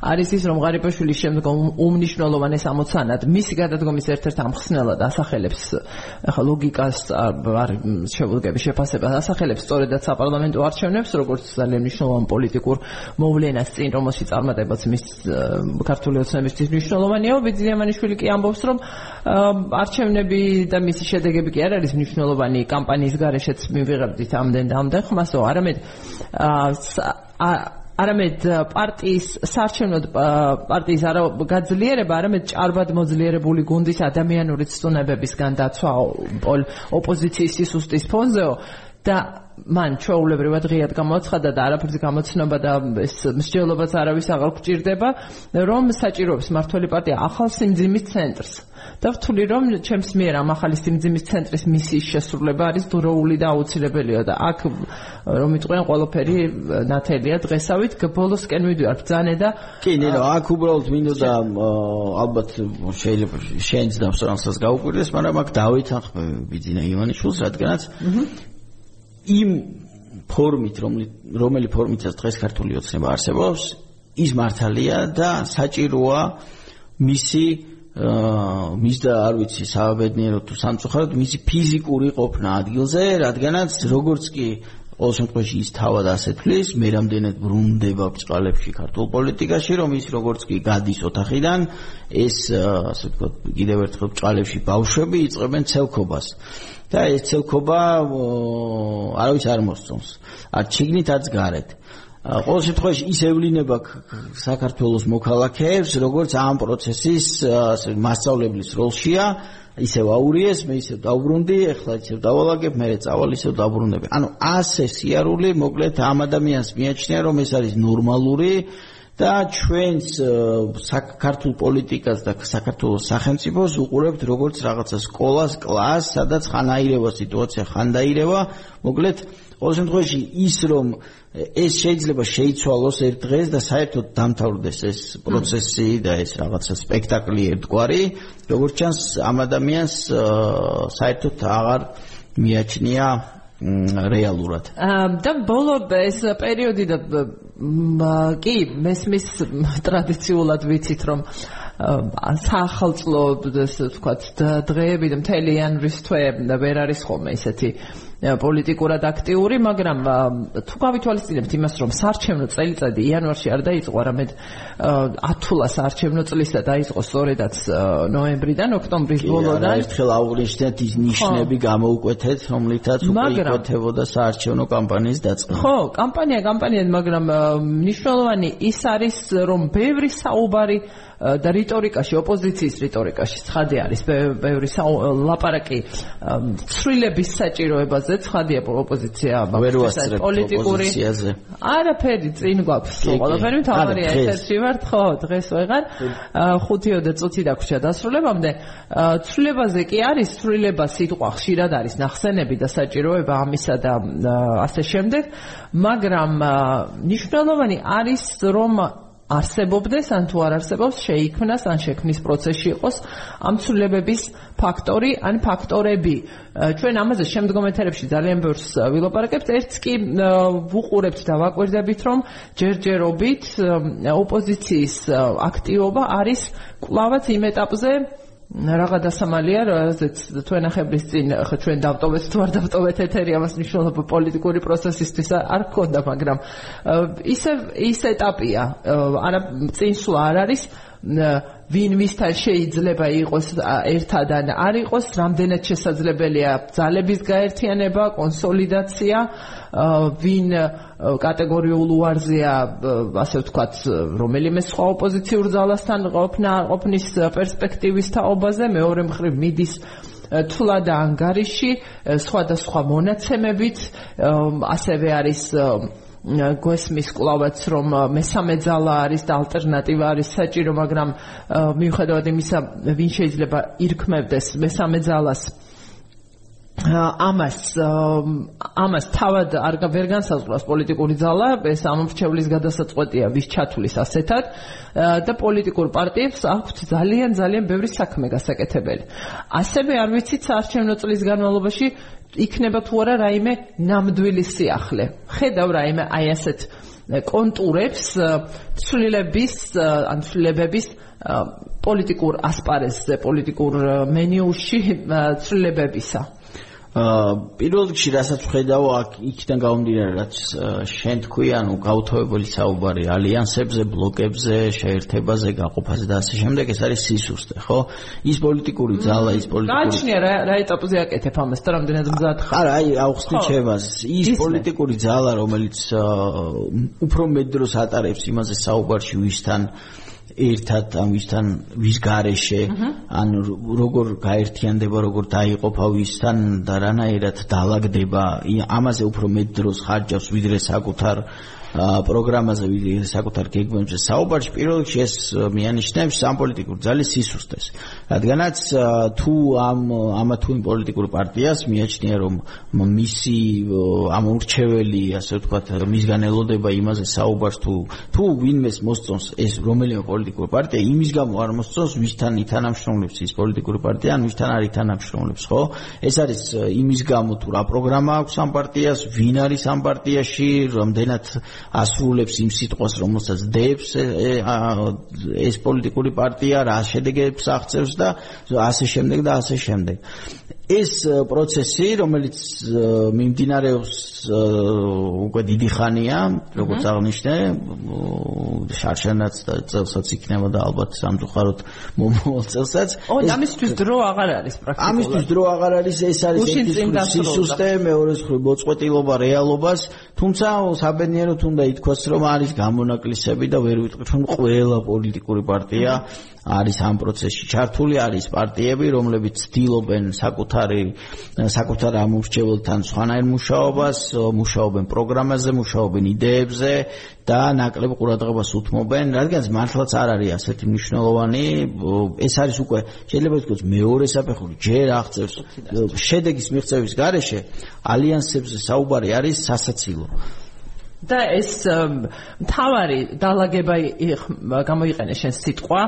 არის 0.00 0.28
ის, 0.36 0.42
რომ 0.48 0.58
ღარიბაშვილის 0.64 1.18
შემდგომ 1.22 1.56
უმნიშვნელოვანეს 1.76 2.64
ამოცანად 2.72 3.20
მისი 3.36 3.54
გადადგომის 3.60 4.06
ერთ-ერთ 4.16 4.38
ამხსნელად 4.46 5.00
ასახელებს 5.06 5.62
ახლა 6.30 6.42
ლოგიკას 6.50 6.98
არ 7.12 7.70
შეგვიძლია 8.16 8.52
შეფასებას 8.64 9.12
ასახელებს 9.20 9.62
სწორედაც 9.66 10.02
საპარლამენტო 10.08 10.58
არჩევნებში 10.66 10.85
არჩევნებს, 10.86 11.10
როგორც 11.18 11.44
ძალიან 11.58 11.82
მნიშვნელოვან 11.82 12.24
პოლიტიკურ 12.30 12.76
მოვლენას 13.18 13.68
წინ, 13.74 13.88
რომელშიც 13.96 14.28
წარმატებაც 14.30 14.80
მის 14.86 15.04
ქართული 15.82 16.16
ოცნებისთვის 16.22 16.68
მნიშვნელოვანია. 16.70 17.34
ბიძიამანიშვილი 17.46 18.14
კი 18.20 18.26
ამბობს, 18.36 18.60
რომ 18.66 18.76
არჩევნები 19.82 20.40
და 20.70 20.78
მისი 20.86 21.04
შედეგები 21.10 21.50
კი 21.54 21.60
არ 21.66 21.72
არის 21.78 21.92
მნიშვნელოვანი 21.98 22.60
კამპანიის 22.70 23.14
გარეშეც 23.18 23.60
მივიღებდით 23.74 24.32
ამდენ 24.42 24.66
და 24.70 24.74
ამდენ 24.82 25.02
ხმასო, 25.10 25.38
არამედ 25.50 25.76
არამედ 27.96 28.44
პარტიის 28.76 29.26
საარჩევნო 29.48 29.98
პარტიის 30.68 31.02
არა 31.08 31.22
გაძლიერება, 31.48 32.12
არამედ 32.20 32.44
ჭარბად 32.52 32.92
მოძლიერებული 32.92 33.64
გუნდის 33.64 34.04
ადამიანური 34.04 34.68
ცნებებისგან 34.68 35.56
დაცვა 35.56 35.92
ოპოზიციის 36.92 37.56
სისტემის 37.56 38.04
ფონზეო 38.12 38.52
და 39.00 39.45
მან 39.64 39.96
ჩაულებრივად 40.04 40.64
ღიად 40.68 40.92
გამოცხადა 40.96 41.50
და 41.56 41.60
არაფერზე 41.70 41.98
გამოცნობა 42.04 42.56
და 42.60 42.72
ეს 43.02 43.16
მსჯელობაც 43.40 43.92
არავის 43.96 44.28
აღარ 44.36 44.50
გჭირდება 44.60 45.08
რომ 45.70 45.84
საჭიროებს 45.96 46.48
მართული 46.52 46.86
პარტია 46.92 47.16
ახალ 47.28 47.48
სიმძიმის 47.56 48.04
ცენტრს 48.12 48.52
და 49.02 49.08
ვთვლი 49.16 49.44
რომ 49.50 49.64
ჩემს 49.86 50.10
მიერ 50.16 50.34
ამ 50.40 50.48
ახალი 50.54 50.76
სიმძიმის 50.80 51.24
ცენტრის 51.30 51.64
მისიის 51.72 52.06
შესრულება 52.12 52.64
არის 52.70 52.84
დროული 52.92 53.36
და 53.40 53.46
აუცილებელია 53.56 54.22
და 54.28 54.34
აქ 54.50 54.58
რომ 55.26 55.50
იტყვიან 55.58 55.84
ყველაფერი 55.88 56.36
ნათელია 56.92 57.36
დღესავით. 57.44 57.92
ბოლოსკენ 58.16 58.62
მივიდივარ 58.66 58.96
ბძანე 59.02 59.34
და 59.40 59.48
კი 59.84 59.92
ნინო 60.00 60.20
აქ 60.36 60.46
უბრალოდ 60.54 60.86
მინდოდა 60.94 61.30
ალბათ 62.22 62.48
შეიძლება 63.02 63.36
შენც 63.68 63.92
დამსწრანსაც 64.02 64.56
გაუკვირდეს 64.64 65.08
მაგრამ 65.16 65.36
აქ 65.42 65.48
დავითანხმები 65.60 66.34
ბიძინა 66.52 66.82
ივანიშვილს 66.92 67.38
რადგანაც 67.46 67.82
იმ 69.26 69.50
ფორმით 70.30 70.76
რომელი 71.42 71.68
ფორმითაც 71.72 72.14
დღეს 72.20 72.36
ქართული 72.42 72.78
ოცნება 72.80 73.12
არსებობს 73.14 73.62
ის 74.16 74.30
მართალია 74.38 74.98
და 75.16 75.30
საჭიროა 75.50 76.22
მისი 77.06 77.46
მის 77.96 78.98
და 79.04 79.12
არ 79.26 79.34
ვიცი 79.40 79.64
საბედნიერო 79.72 80.40
თუ 80.48 80.54
სამწუხაროდ 80.62 81.12
მისი 81.16 81.38
ფიზიკური 81.48 82.08
ყოფნა 82.16 82.50
ადგილზე 82.60 83.04
რადგანაც 83.24 83.72
როგორც 83.92 84.24
კი 84.36 84.48
ყოველ 84.96 85.14
შემთხვევაში 85.16 85.56
ის 85.60 85.70
თავად 85.76 86.06
ასეთლის 86.08 86.68
მე 86.80 86.88
რამდენად 86.96 87.40
ბრუნდება 87.40 88.06
ბჭყალებში 88.16 88.70
ქართულ 88.80 89.06
პოლიტიკაში 89.16 89.74
რომ 89.80 89.90
ის 89.96 90.06
როგორც 90.12 90.40
კი 90.48 90.56
გადის 90.68 91.00
ოთახიდან 91.08 91.66
ეს 92.24 92.36
ასე 92.52 93.06
ვთქვათ 93.12 93.34
კიდევ 93.60 93.78
ერთხელ 93.86 94.08
ბჭყალებში 94.16 94.58
ბავშვები 94.70 95.18
იწყებენ 95.28 95.68
ცელქობას 95.72 96.26
და 96.96 97.02
ეს 97.12 97.22
ცელქობა 97.28 97.80
არავის 99.20 99.44
არ 99.52 99.60
მოსწონს. 99.68 100.08
არ 100.56 100.64
ჩიგნით 100.72 101.08
არც 101.12 101.26
გარეთ. 101.36 101.68
ყოველ 102.26 102.62
შემთხვევაში 102.66 103.04
ის 103.06 103.20
ევლინება 103.22 103.76
საქართველოს 104.34 105.04
მოქალაქეებს, 105.06 105.90
როგორც 106.02 106.30
ამ 106.34 106.56
პროცესის 106.58 107.26
მასშტაბლის 107.94 108.70
როლშია, 108.74 109.24
ისევ 109.76 110.06
აურიეს, 110.16 110.64
მე 110.66 110.74
ისევ 110.80 110.98
დავბრუნდი, 111.06 111.58
ეხლა 111.76 111.92
ისევ 112.02 112.18
დავალაგებ, 112.26 112.72
მე 112.80 112.86
წავალ 113.04 113.30
ისევ 113.36 113.52
დავბრუნდები. 113.60 114.06
ანუ 114.16 114.28
ასე 114.40 114.84
სიარული, 114.88 115.48
მოკლედ 115.54 115.96
ამ 116.00 116.18
ადამიანს 116.26 116.68
მიაჩნია, 116.80 117.20
რომ 117.28 117.36
ეს 117.44 117.50
არის 117.60 117.74
ნორმალური 117.76 118.52
და 119.16 119.48
ჩვენს 119.48 120.08
საქართველოს 120.76 121.56
პოლიტიკას 121.56 122.20
და 122.26 122.32
საქართველოს 122.36 123.06
სახელმწიფოს 123.08 123.72
უყურებთ 123.80 124.20
როგორც 124.28 124.56
რაღაცა 124.60 124.98
სკოლას, 125.08 125.52
კლასს, 125.64 126.12
სადაც 126.20 126.42
ხანაირება 126.52 127.10
სიტუაცია 127.16 127.64
ხანდაირება, 127.72 128.40
მოკლედ 128.84 129.16
ყოველ 129.56 129.74
შემთხვევაში 129.78 130.20
ის 130.44 130.56
რომ 130.68 130.86
ეს 131.36 131.72
შეიძლება 131.80 132.24
შეიცვალოს 132.28 132.98
ერთ 133.08 133.16
დღეს 133.24 133.46
და 133.56 133.60
საერთოდ 133.64 134.06
დამთავრდეს 134.16 134.78
ეს 134.90 135.00
პროცესი 135.24 135.88
და 136.04 136.12
ეს 136.20 136.32
რაღაცა 136.36 136.74
სპექტაკლი 136.84 137.42
ერთგვარი, 137.56 138.02
როგორც 138.52 138.72
ჩანს 138.80 139.00
ამ 139.24 139.36
ადამიანს 139.48 139.96
საერთოდ 140.92 141.36
აღარ 141.56 141.80
მიაჩნია 142.36 143.08
რეალურად. 143.60 144.70
და 145.24 145.32
ბოლო 145.48 145.76
ეს 145.96 146.20
პერიოდი 146.40 146.84
და 146.92 146.98
კი 148.44 148.56
მესმის 148.84 149.26
ტრადიციულად 149.86 150.66
ვიცით 150.68 151.04
რომ 151.08 151.22
საახალწლო 151.76 153.22
ესე 153.64 153.88
ვთქვათ 153.88 154.28
დღეები 154.68 155.08
და 155.12 155.20
მთელი 155.20 155.56
იანვრის 155.56 155.96
თვე 156.04 156.20
ვერ 156.60 156.82
არის 156.84 157.00
ხოლმე 157.08 157.32
ისეთი 157.36 157.72
პოლიტიკურად 158.16 159.02
აქტიური, 159.04 159.56
მაგრამ 159.60 159.98
თუ 160.56 160.76
გავითვალისწინებთ 160.80 161.52
იმას, 161.52 161.74
რომ 161.84 161.90
საარჩევნო 162.00 162.46
წელიწადი 162.48 163.02
იანვარში 163.12 163.48
არ 163.52 163.60
დაიწყო, 163.68 163.96
არამედ 164.02 164.30
ათულა 165.20 165.68
საარჩევნო 165.76 166.22
წლის 166.24 166.50
და 166.56 166.60
დაიწყო 166.64 167.00
სწორედაც 167.04 167.54
ნოემბრიდან 168.16 168.70
ოქტომბრის 168.80 169.22
ბოლოდან. 169.28 169.72
ერთხელ 169.84 170.10
აუგუსტიდან 170.16 170.74
ის 170.86 170.94
ნიშნები 170.96 171.56
გამოუკვეთეთ, 171.60 172.40
რომლითაც 172.56 173.00
უკვე 173.04 173.30
იკვეთებოდა 173.36 174.04
საარჩევნო 174.16 174.64
კამპანიის 174.64 175.20
დაწყება. 175.20 175.60
ხო, 175.60 175.76
კამპანია, 176.00 176.40
კამპანია, 176.40 176.82
მაგრამ 176.88 177.24
მნიშვნელოვანი 177.84 178.48
ის 178.64 178.80
არის, 178.80 179.16
რომ 179.44 179.60
ბევრი 179.76 180.08
საუბარი 180.08 180.78
და 181.16 181.50
რიტორიკაში, 181.56 182.12
ოპოზიციის 182.20 182.76
რიტორიკაში 182.84 183.38
ცხადე 183.48 183.76
არის. 183.88 184.00
ბევრი 184.36 184.68
ლაპარაკი 185.28 185.78
ცვლილების 186.68 187.28
საჭიროებაზე, 187.40 188.14
ცხადია 188.26 188.60
ოპოზიცია 188.60 189.36
პოლიტიკური 190.20 190.88
არაფერი 191.56 192.30
წინ 192.36 192.58
გვაქვს, 192.68 192.96
ყველაფერი 193.16 193.58
თავარია 193.64 194.10
ესეთი 194.12 194.56
ვართ, 194.60 194.80
ხო, 194.84 195.04
დღეს 195.24 195.46
ვეღარ. 195.56 195.82
5 196.36 197.00
და 197.00 197.12
წუთი 197.16 197.42
დაგვრჩა 197.48 197.78
დასრულებამდე. 197.80 198.50
ცვლილებაზე 199.24 199.80
კი 199.88 199.98
არის 200.04 200.28
ცვლილება 200.36 200.84
სიტყვა 200.84 201.28
ხშირად 201.36 201.72
არის 201.80 201.94
ნახსენები 201.96 202.56
და 202.60 202.68
საჭიროება 202.68 203.34
ამისა 203.46 203.74
და 203.80 203.92
ასე 204.68 204.82
შემდეგ, 204.84 205.24
მაგრამ 205.72 206.32
ნიშნულოვანი 207.08 207.76
არის 207.80 208.22
რომ 208.52 209.05
არსებობდეს 209.26 210.08
ან 210.14 210.26
თუ 210.30 210.42
არ 210.46 210.52
არსებობს 210.56 210.98
შეიქმნას 211.02 211.62
ან 211.66 211.78
შექმნის 211.82 212.18
პროცესში 212.22 212.68
იყოს 212.76 212.96
ამ 213.42 213.54
ცვლილებების 213.58 214.22
ფაქტორი 214.54 215.10
ან 215.18 215.40
ფაქტორები. 215.42 216.16
ჩვენ 216.78 216.94
ამაზე 217.02 217.24
შემდგომ 217.26 217.64
ეთერებში 217.70 218.06
ძალიან 218.06 218.38
ბევრს 218.44 218.66
ვილაპარაკებთ. 218.94 219.48
ერთს 219.50 219.76
კი 219.82 219.94
ვუყურებთ 220.70 221.20
და 221.26 221.34
ვაკვირდებით 221.42 222.00
რომ 222.06 222.18
ჯერჯერობით 222.54 223.44
ოპოზიციის 224.14 224.96
აქტივობა 225.42 226.02
არის 226.22 226.40
კლავაც 226.86 227.24
იმ 227.34 227.42
ეტაპზე 227.50 227.90
რაღა 228.46 228.98
დასამალია, 229.02 229.62
რაზეც 229.66 230.20
თვენახებრის 230.46 231.04
წინ 231.10 231.32
ხო 231.50 231.56
ჩვენ 231.66 231.80
დავტოვეთ 231.82 232.24
თუ 232.30 232.42
არ 232.44 232.50
დავტოვეთ 232.56 233.00
ეთერი 233.06 233.32
ამას 233.34 233.56
მნიშვნელობა 233.58 234.02
პოლიტიკური 234.06 234.60
პროცესისთვის 234.62 235.30
არ 235.34 235.62
გქონდა, 235.74 236.00
მაგრამ 236.06 236.38
ისე 237.26 237.52
ის 237.90 238.00
ეტაპია, 238.06 238.62
არა 239.26 239.40
წინსვლა 239.74 240.20
არ 240.30 240.36
არის 240.46 240.62
ვინ 241.66 241.96
ვისთან 241.98 242.34
შეიძლება 242.38 243.06
იყოს 243.26 243.46
ერთად 243.90 244.32
ან 244.36 244.50
არ 244.54 244.76
იყოს, 244.86 245.06
რამდენად 245.18 245.62
შესაძლებელია 245.66 246.52
ძალების 246.76 247.20
გაერთიანება, 247.26 248.04
კონსოლიდაცია, 248.18 249.18
ვინ 250.22 250.48
კატეგორიულ 251.26 251.90
უარზეა, 251.98 252.54
ასე 253.22 253.42
ვთქვათ, 253.42 253.74
რომელიმე 254.22 254.62
სხვა 254.62 254.84
ოპოზიციურ 254.94 255.46
ძალასთან 255.56 256.00
ყოფნა, 256.14 256.52
ყოფნის 256.70 257.06
პერსპექტივის 257.34 258.08
თაობაზე, 258.14 258.64
მეორე 258.78 259.02
მხრივ 259.10 259.34
მიდის 259.42 259.74
თულა 260.26 260.78
და 260.86 260.94
ანგარიში 261.06 261.70
სხვადასხვა 262.22 262.80
მონაცემებით 262.90 263.78
ასევე 264.74 265.08
არის 265.18 265.42
გვესმის 266.26 267.08
კლავაც 267.14 267.60
რომ 267.70 267.92
მესამე 268.10 268.54
ძალა 268.66 268.94
არის 269.06 269.22
და 269.28 269.32
ალტერნატივა 269.40 270.04
არის 270.10 270.28
საჭირო 270.34 270.72
მაგრამ 270.74 271.08
მიუხედავად 271.78 272.26
იმისა 272.32 272.58
ვინ 272.98 273.10
შეიძლება 273.18 273.58
ირქმევდეს 273.86 274.46
მესამე 274.58 274.98
ძალას 275.06 275.42
ამას 276.76 277.58
ამას 278.76 279.06
თავად 279.16 279.54
არ 279.56 279.76
ვერ 279.90 280.06
განსაზღვრავს 280.12 280.64
პოლიტიკური 280.68 281.14
ძალა, 281.16 281.48
ეს 281.72 281.82
ამორჩევლის 281.88 282.46
გადასაწყვეტია 282.52 283.30
ვის 283.32 283.46
ჩათulis 283.48 283.94
ასეთად 283.96 284.44
და 285.26 285.32
პოლიტიკურ 285.40 285.88
პარტიებს 285.96 286.44
აქვთ 286.44 286.76
ძალიან 286.92 287.32
ძალიან 287.32 287.64
ბევრი 287.66 287.88
საქმე 287.88 288.28
გასაკეთებელი. 288.28 289.02
ასევე 289.50 289.92
არ 289.96 290.08
ვიცით 290.14 290.42
საარჩევნო 290.46 290.94
წლის 291.00 291.20
განმავლობაში 291.24 291.86
იქნება 292.34 292.80
თუ 292.86 292.94
არა 293.02 293.14
რაიმე 293.22 293.52
ნამდვილი 293.78 294.44
სიახლე. 294.44 295.04
ხედავ 295.30 295.68
რაიმე 295.76 296.04
აი 296.16 296.26
ასეთ 296.34 296.58
კონტურებს 297.06 298.04
ცვლილების 298.82 299.54
ან 299.78 300.18
ცვლილებების 300.26 300.86
პოლიტიკურ 301.86 302.40
ასპარეზზე, 302.42 303.14
პოლიტიკურ 303.22 303.72
მენიუში 304.10 304.80
ცვლილებებისა. 305.46 306.20
აა 306.96 307.32
პირველ 307.60 307.90
რიგში 307.90 308.10
რასაც 308.14 308.44
ხედავ 308.48 308.84
აქ 308.96 309.16
იქიდან 309.30 309.58
გამომდინარე 309.60 310.12
რაც 310.16 310.36
შენ 310.88 311.18
თქვი 311.26 311.48
ანუ 311.58 311.74
გაუთავებელი 311.84 312.48
საუბარი 312.48 313.04
ალიანსებზე, 313.12 313.82
ბლოკებზე, 313.92 314.56
შეერთებაზე, 314.72 315.52
გაყოფაზე 315.60 316.06
და 316.08 316.16
ასე 316.24 316.40
შემდეგ 316.40 316.72
ეს 316.72 316.80
არის 316.88 317.00
სისუსტე, 317.04 317.56
ხო? 317.66 317.78
ის 318.32 318.40
პოლიტიკური 318.40 318.96
ძალა, 319.04 319.30
ის 319.36 319.46
პოლიტიკური 319.52 319.76
გაჩნია 319.76 320.18
რა 320.24 320.32
რა 320.48 320.54
ეტაპზე 320.64 320.96
აკეთებ 321.04 321.36
ამას 321.44 321.60
და 321.66 321.70
რამდენად 321.76 322.06
მზად 322.16 322.38
ხარ? 322.48 322.56
არა, 322.64 322.72
აი 322.80 322.88
აუხსნი 323.04 323.36
ჩემას. 323.44 323.84
ის 324.08 324.28
პოლიტიკური 324.40 324.94
ძალა, 324.96 325.32
რომელიც 325.36 325.78
უფრო 327.04 327.22
მეტ 327.36 327.46
დროს 327.52 327.72
ატარებს 327.84 328.24
იმაზე 328.32 328.54
საუბარში 328.56 329.20
ვისთან 329.20 329.60
ერთად 330.36 330.96
ამ 331.00 331.12
ვისთან 331.16 331.46
ვის 331.80 331.98
გარეშე 332.04 332.62
ან 333.20 333.28
როგორ 333.80 334.12
გაერთიანდება 334.20 335.02
როგორ 335.06 335.28
დაიყოფა 335.32 335.86
ვისთან 335.96 336.42
და 336.68 336.74
რანაირად 336.84 337.44
დაალაგდება 337.52 338.24
ამაზე 338.78 339.04
უფრო 339.10 339.26
მეტ 339.36 339.48
დროს 339.60 339.78
ხარჯავს 339.86 340.26
ვიდრე 340.36 340.58
საკუთარ 340.70 341.24
პროგრამაზე 341.76 342.66
ვიდრე 342.72 343.04
საკუთარ 343.04 343.46
გეგმებზე 343.52 343.96
საუბარში. 344.00 344.50
პირველ 344.56 344.78
რიგში 344.80 345.00
ეს 345.04 345.14
მიანიშნებს 345.56 346.20
სამ 346.22 346.34
პოლიტიკურ 346.40 346.76
ძალის 346.80 347.08
სისუსტეს 347.12 347.64
რადგანაც 348.10 348.58
თუ 349.18 349.34
ამ 349.58 349.80
ამა 350.22 350.36
თუ 350.42 350.48
იმ 350.56 350.60
პოლიტიკურ 350.68 351.06
პარტიას 351.10 351.64
მიაჩნია 351.66 352.16
რომ 352.22 352.34
მისი 352.76 353.38
ამ 354.16 354.24
ურჩეველი 354.30 355.02
ასე 355.18 355.40
ვთქვათ 355.40 355.66
მისგან 355.90 356.22
ელოდება 356.30 356.70
იმაზე 356.80 357.04
საუბარს 357.16 357.58
თუ 357.64 357.74
თუ 358.14 358.22
ვინმეს 358.42 358.76
მოსწონს 358.86 359.26
ეს 359.42 359.52
რომელიმე 359.66 360.04
პოლიტიკური 360.06 360.48
პარტია 360.54 360.80
იმის 360.86 361.10
გამო 361.18 361.34
არ 361.42 361.50
მოსწონს 361.58 361.92
ვისთან 362.02 362.32
ითანამშრომლებს 362.46 363.16
ის 363.26 363.32
პოლიტიკური 363.40 363.78
პარტია 363.86 364.10
ან 364.14 364.20
ვისთან 364.28 364.48
არ 364.54 364.62
ითანამშრომლებს 364.70 365.44
ხო? 365.50 365.62
ეს 366.06 366.16
არის 366.22 366.42
იმის 366.54 367.00
გამო 367.10 367.32
თუ 367.42 367.48
რა 367.56 367.62
პროგრამა 367.66 368.12
აქვს 368.22 368.34
ამ 368.42 368.50
პარტიას 368.54 369.00
ვინ 369.16 369.36
არის 369.46 369.62
ამ 369.66 369.80
პარტიაში 369.86 370.48
რამდენად 370.76 371.24
ასრულებს 371.82 372.36
იმ 372.44 372.50
სიტყვას, 372.56 372.94
რომელსაც 373.02 373.40
დებს 373.56 373.88
ეს 373.96 375.56
პოლიტიკური 375.64 376.10
პარტია, 376.16 376.62
რა 376.68 376.78
შედეგებს 376.90 377.48
აღწევს 377.56 377.95
და 378.00 378.08
ასე 378.68 378.84
შემდეგ 378.94 379.18
და 379.26 379.32
ასე 379.40 379.56
შემდეგ. 379.66 379.96
ეს 380.66 381.06
პროცესი, 381.30 381.88
რომელიც 382.02 382.38
მიმდინარეობს 383.14 383.94
უკვე 384.26 385.42
დიდი 385.46 385.68
ხანია, 385.70 386.18
როგორც 386.58 386.82
აღნიშნე, 386.90 387.34
შარშანაც 388.74 389.34
და 389.46 389.54
წელსაც 389.70 390.06
იქნება 390.16 390.50
და 390.50 390.64
ალბათ 390.66 390.98
სამწუხაროდ 390.98 391.62
მომავალ 392.02 392.44
წელსაც. 392.50 392.90
ო, 393.06 393.14
ამისთვის 393.30 393.72
დრო 393.78 393.96
აღარ 394.10 394.28
არის 394.42 394.54
პრაქტიკულად. 394.58 394.90
ამისთვის 394.90 395.24
დრო 395.30 395.42
აღარ 395.54 395.72
არის, 395.86 395.96
ეს 396.02 396.20
არის 396.26 396.42
ერთი 396.50 396.74
სისტემა, 396.74 397.82
მეორე 397.86 398.12
მხრივ 398.18 398.38
მოწყვეტილობა 398.50 399.14
რეალობას, 399.22 399.80
თუმცა 400.18 400.46
საბედნიეროდ 400.82 401.40
უნდა 401.46 401.62
ითქვას, 401.78 402.00
რომ 402.10 402.22
არის 402.26 402.50
გამონაკლისები 402.58 403.46
და 403.54 403.58
ვერ 403.62 403.76
ვიტყვით, 403.86 404.08
რომ 404.18 404.22
ყველა 404.34 404.78
პოლიტიკური 404.82 405.42
პარტია 405.46 405.92
არის 406.46 406.76
ამ 406.78 406.96
პროცესში. 407.02 407.44
ჩართული, 407.50 407.98
არის 407.98 408.26
პარტიები, 408.30 408.86
რომლებიც 408.94 409.34
ცდილობენ 409.42 410.04
საკუთარი 410.14 410.82
საკუთარ 411.34 411.92
ამორჩეველთან 412.06 412.80
სხვანაირ 412.86 413.26
მუშაობას, 413.34 413.98
მუშაობენ 414.14 414.84
პროგრამაზე, 414.86 415.50
მუშაობენ 415.58 416.04
იდეებზე 416.14 416.72
და 417.26 417.40
ნაკლებ 417.58 417.92
ყურადღებას 417.98 418.50
უთმობენ, 418.62 419.06
რადგანაც 419.18 419.46
მართლაც 419.50 419.90
არ 419.98 420.08
არის 420.14 420.30
ასეთი 420.38 420.64
მნიშვნელოვანი, 420.70 421.44
ეს 422.22 422.34
არის 422.38 422.56
უკვე 422.62 422.80
შეიძლება 423.10 423.36
ვთქვათ 423.42 423.60
მეორე 423.66 424.06
საფეხური, 424.14 424.54
ჯერ 424.62 424.86
აღწევს. 425.02 425.34
შედეგის 426.06 426.46
მიღწევის 426.54 426.92
გარეშე 426.94 427.38
ალიანსებზე 427.82 428.58
საუბარი 428.70 429.08
არის 429.18 429.36
სასაცილო. 429.50 430.06
და 431.10 431.18
ეს 431.38 431.50
თავარი 432.50 432.98
დაალაგება 433.22 433.74
გამოიყენე 434.70 435.14
შენ 435.20 435.32
სიტყვა 435.36 435.82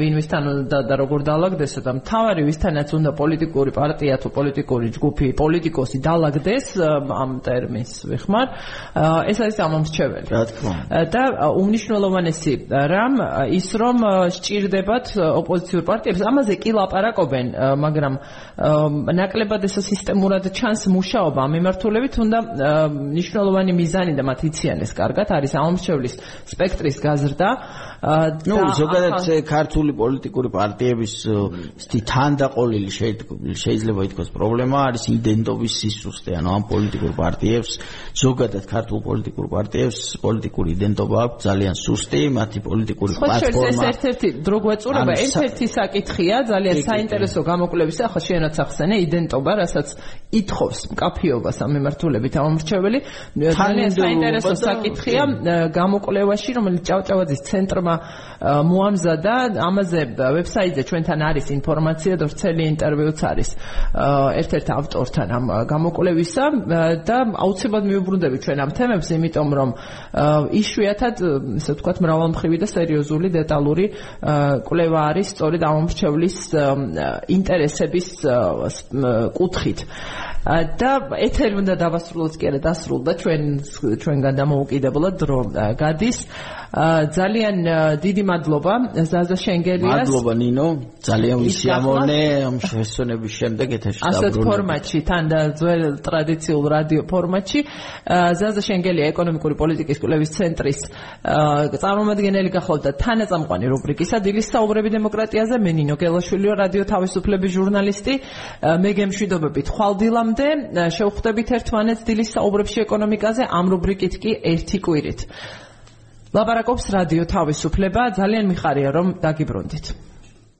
ვინმისთან 0.00 0.42
და 0.70 0.78
და 0.88 0.94
როგორ 1.00 1.20
დაალაგდესო 1.28 1.80
და 1.84 1.92
თავარი 2.10 2.42
ვისთანაც 2.48 2.88
უნდა 2.96 3.10
პოლიტიკური 3.20 3.70
პარტია 3.76 4.16
თუ 4.22 4.28
პოლიტიკური 4.38 4.86
ჯგუფი 4.96 5.26
პოლიტიკოსი 5.36 5.98
დაალაგდეს 6.06 6.66
ამ 6.80 7.30
ტერმინს 7.44 7.92
ვიხმარ. 8.10 8.46
ეს 9.30 9.38
არის 9.44 9.56
ამომრჩეველი. 9.66 10.26
რა 10.30 10.42
თქმა 10.50 10.70
უნდა. 10.70 11.04
და 11.14 11.22
უმნიშვნელოვანესი 11.60 12.52
რამ 12.70 13.14
ის 13.58 13.68
რომ 13.80 13.96
სჭირდებათ 14.36 15.06
ოპოზიციურ 15.20 15.82
პარტიებს. 15.84 16.20
ამაზე 16.30 16.54
კი 16.62 16.70
ლაპარაკობენ 16.78 17.46
მაგრამ 17.84 18.14
ნაკლებად 19.20 19.60
ეს 19.68 19.76
სისტემურად 19.90 20.44
ჩანს 20.54 20.82
მუშაობა. 20.88 21.38
ამ 21.44 21.50
მიმართულებით 21.56 22.14
უნდა 22.24 22.38
მნიშვნელოვანი 23.10 23.72
მიზანი 23.80 24.12
და 24.18 24.22
მათ 24.30 24.40
იციან 24.48 24.78
ეს 24.86 24.92
კარგად 24.94 25.28
არის 25.34 25.52
ამომრჩევლის 25.58 26.14
სპექტრის 26.54 26.96
გაზრდა. 27.02 27.48
ნუ 28.48 28.56
ზოგადად 28.80 29.44
ქართული 29.44 29.92
პოლიტიკური 29.92 30.48
პარტიების 30.48 31.14
ისეთი 31.76 32.00
თანდაყოლილი 32.08 32.90
შეიძლება 33.60 34.00
ითქვას 34.08 34.30
პრობლემა 34.32 34.78
არის 34.88 35.04
იდენტობის 35.20 35.72
სისუსტე. 35.80 36.30
ანუ 36.40 36.48
ამ 36.56 36.62
პოლიტიკურ 36.72 37.12
პარტიებს 37.12 37.72
ზოგადად 38.24 38.64
ქართულ 38.70 39.00
პოლიტიკურ 39.04 39.46
პარტიებს 39.52 39.98
პოლიტიკური 40.24 40.68
იდენტობა 40.80 41.16
აქვს 41.26 41.38
ძალიან 41.44 41.74
სუსტი 41.76 42.20
მათი 42.40 42.58
პოლიტიკური 42.64 43.12
პლატფორმა 43.20 43.68
ეს 43.68 43.80
ერთ-ერთი 43.90 44.28
დრო 44.46 44.58
გვეწურება. 44.64 45.12
ერთ-ერთი 45.26 45.66
საკითხია 45.76 46.36
ძალიან 46.52 46.76
საინტერესო 46.88 47.40
გამოკვლევისა 47.50 48.02
ახლა 48.08 48.20
შენაც 48.30 48.54
ახსენე 48.64 48.96
იდენტობა 49.06 49.52
რასაც 49.60 49.88
ითხოვს 50.40 50.78
მკაფიობას 50.94 51.56
ამ 51.64 51.70
მიმართულებით 51.76 52.34
ამომრჩეველი 52.40 52.98
ძალიან 53.60 53.90
საინტერესო 54.20 54.54
საკითხია 54.60 55.22
გამოკვლევაში 55.72 56.50
რომელიც 56.56 56.82
ჭავჭავაძის 56.88 57.40
ცენტრმა 57.48 57.94
მოამზადა. 58.40 59.34
ამაზე 59.68 60.00
ვებსაიტზე 60.36 60.82
ჩვენთან 60.88 61.20
არის 61.30 61.46
ინფორმაცია 61.56 62.14
და 62.20 62.24
ვრცელი 62.28 62.62
ინტერვიუც 62.72 63.20
არის 63.30 63.48
ერთ-ერთ 64.40 64.68
ავტორთან 64.80 65.28
ამ 65.36 65.44
გამოკვლევისა 65.72 66.44
და 67.08 67.18
აუცილებლად 67.44 67.84
მიუბრუნდები 67.90 68.36
ჩვენ 68.44 68.58
ამ 68.64 68.70
თემებს 68.76 69.08
იმიტომ 69.16 69.48
რომ 69.60 69.70
იშვიათად 70.60 71.16
ესე 71.60 71.72
ვთქვათ 71.76 71.98
მრავალმხრივი 72.04 72.56
და 72.60 72.66
სერიოზული 72.76 73.28
დეტალური 73.40 73.84
კვლევა 74.68 75.00
არის 75.10 75.26
სწორედ 75.34 75.62
ამომრჩევლის 75.70 76.36
ინტერესების 77.36 78.08
კუთხით. 79.36 79.80
და 80.40 80.90
ეთერი 81.20 81.60
უნდა 81.60 81.74
დავასრულოთ 81.76 82.34
კი 82.40 82.44
არა 82.48 82.60
დასრულდა. 82.64 83.12
ჩვენ 83.20 83.42
ჩვენგან 84.02 84.34
დამოუკიდებლად 84.40 85.14
დრო 85.22 85.38
გადის 85.80 86.18
ძალიან 86.70 87.56
დიდი 87.98 88.22
მადლობა. 88.30 88.74
ზაზა 88.94 89.36
შენგელიას 89.42 90.06
მადლობა 90.06 90.32
ნინო. 90.38 90.66
ძალიან 91.02 91.38
ვისიამოვნე 91.42 92.20
ამ 92.46 92.56
შესვენების 92.62 93.32
შემდეგ 93.40 93.68
ეთერში 93.74 94.00
დაბრუნდა 94.06 94.18
ასეთ 94.18 94.34
ფორმატში 94.46 94.98
თან 95.02 95.24
და 95.26 95.38
ძველ 95.58 95.82
ტრადიციულ 95.98 96.64
რადიო 96.70 97.02
ფორმატში. 97.10 97.60
ზაზა 98.06 98.62
შენგელია 98.70 99.10
ეკონომიკური 99.10 99.54
პოლიტიკის 99.58 99.98
კვლევის 99.98 100.30
ცენტრის 100.30 100.80
წარმომადგენელი 101.82 102.50
გახლავთ 102.54 102.82
და 102.86 102.92
თანაწამყვანი 103.02 103.66
რუბრიკისა 103.74 104.16
დილის 104.22 104.46
საუბრები 104.54 104.88
დემოკრატიაზე. 104.94 105.54
მე 105.58 105.72
ნინო 105.74 105.94
გელაშვილიო 105.98 106.52
რადიო 106.54 106.84
თავისუფლების 106.86 107.50
ჟურნალისტი. 107.58 108.14
მე 108.62 108.90
გემშვიდობებით 108.94 109.66
ხვალდილამდე. 109.74 110.46
შევხვდებით 110.70 111.48
ერთმანეთს 111.50 112.02
დილის 112.06 112.30
საუბრებში 112.30 112.78
ეკონომიკაზე 112.86 113.42
ამ 113.58 113.66
რუბრიკით 113.74 114.14
კი 114.22 114.30
ერთი 114.54 114.78
კვირით 114.86 115.26
ლაბარაკობს 116.36 116.84
რადიო 116.94 117.24
თავისუფლება. 117.34 118.02
ძალიან 118.20 118.44
მიხარია 118.54 118.90
რომ 118.94 119.06
დაგიბრუნდით 119.24 120.09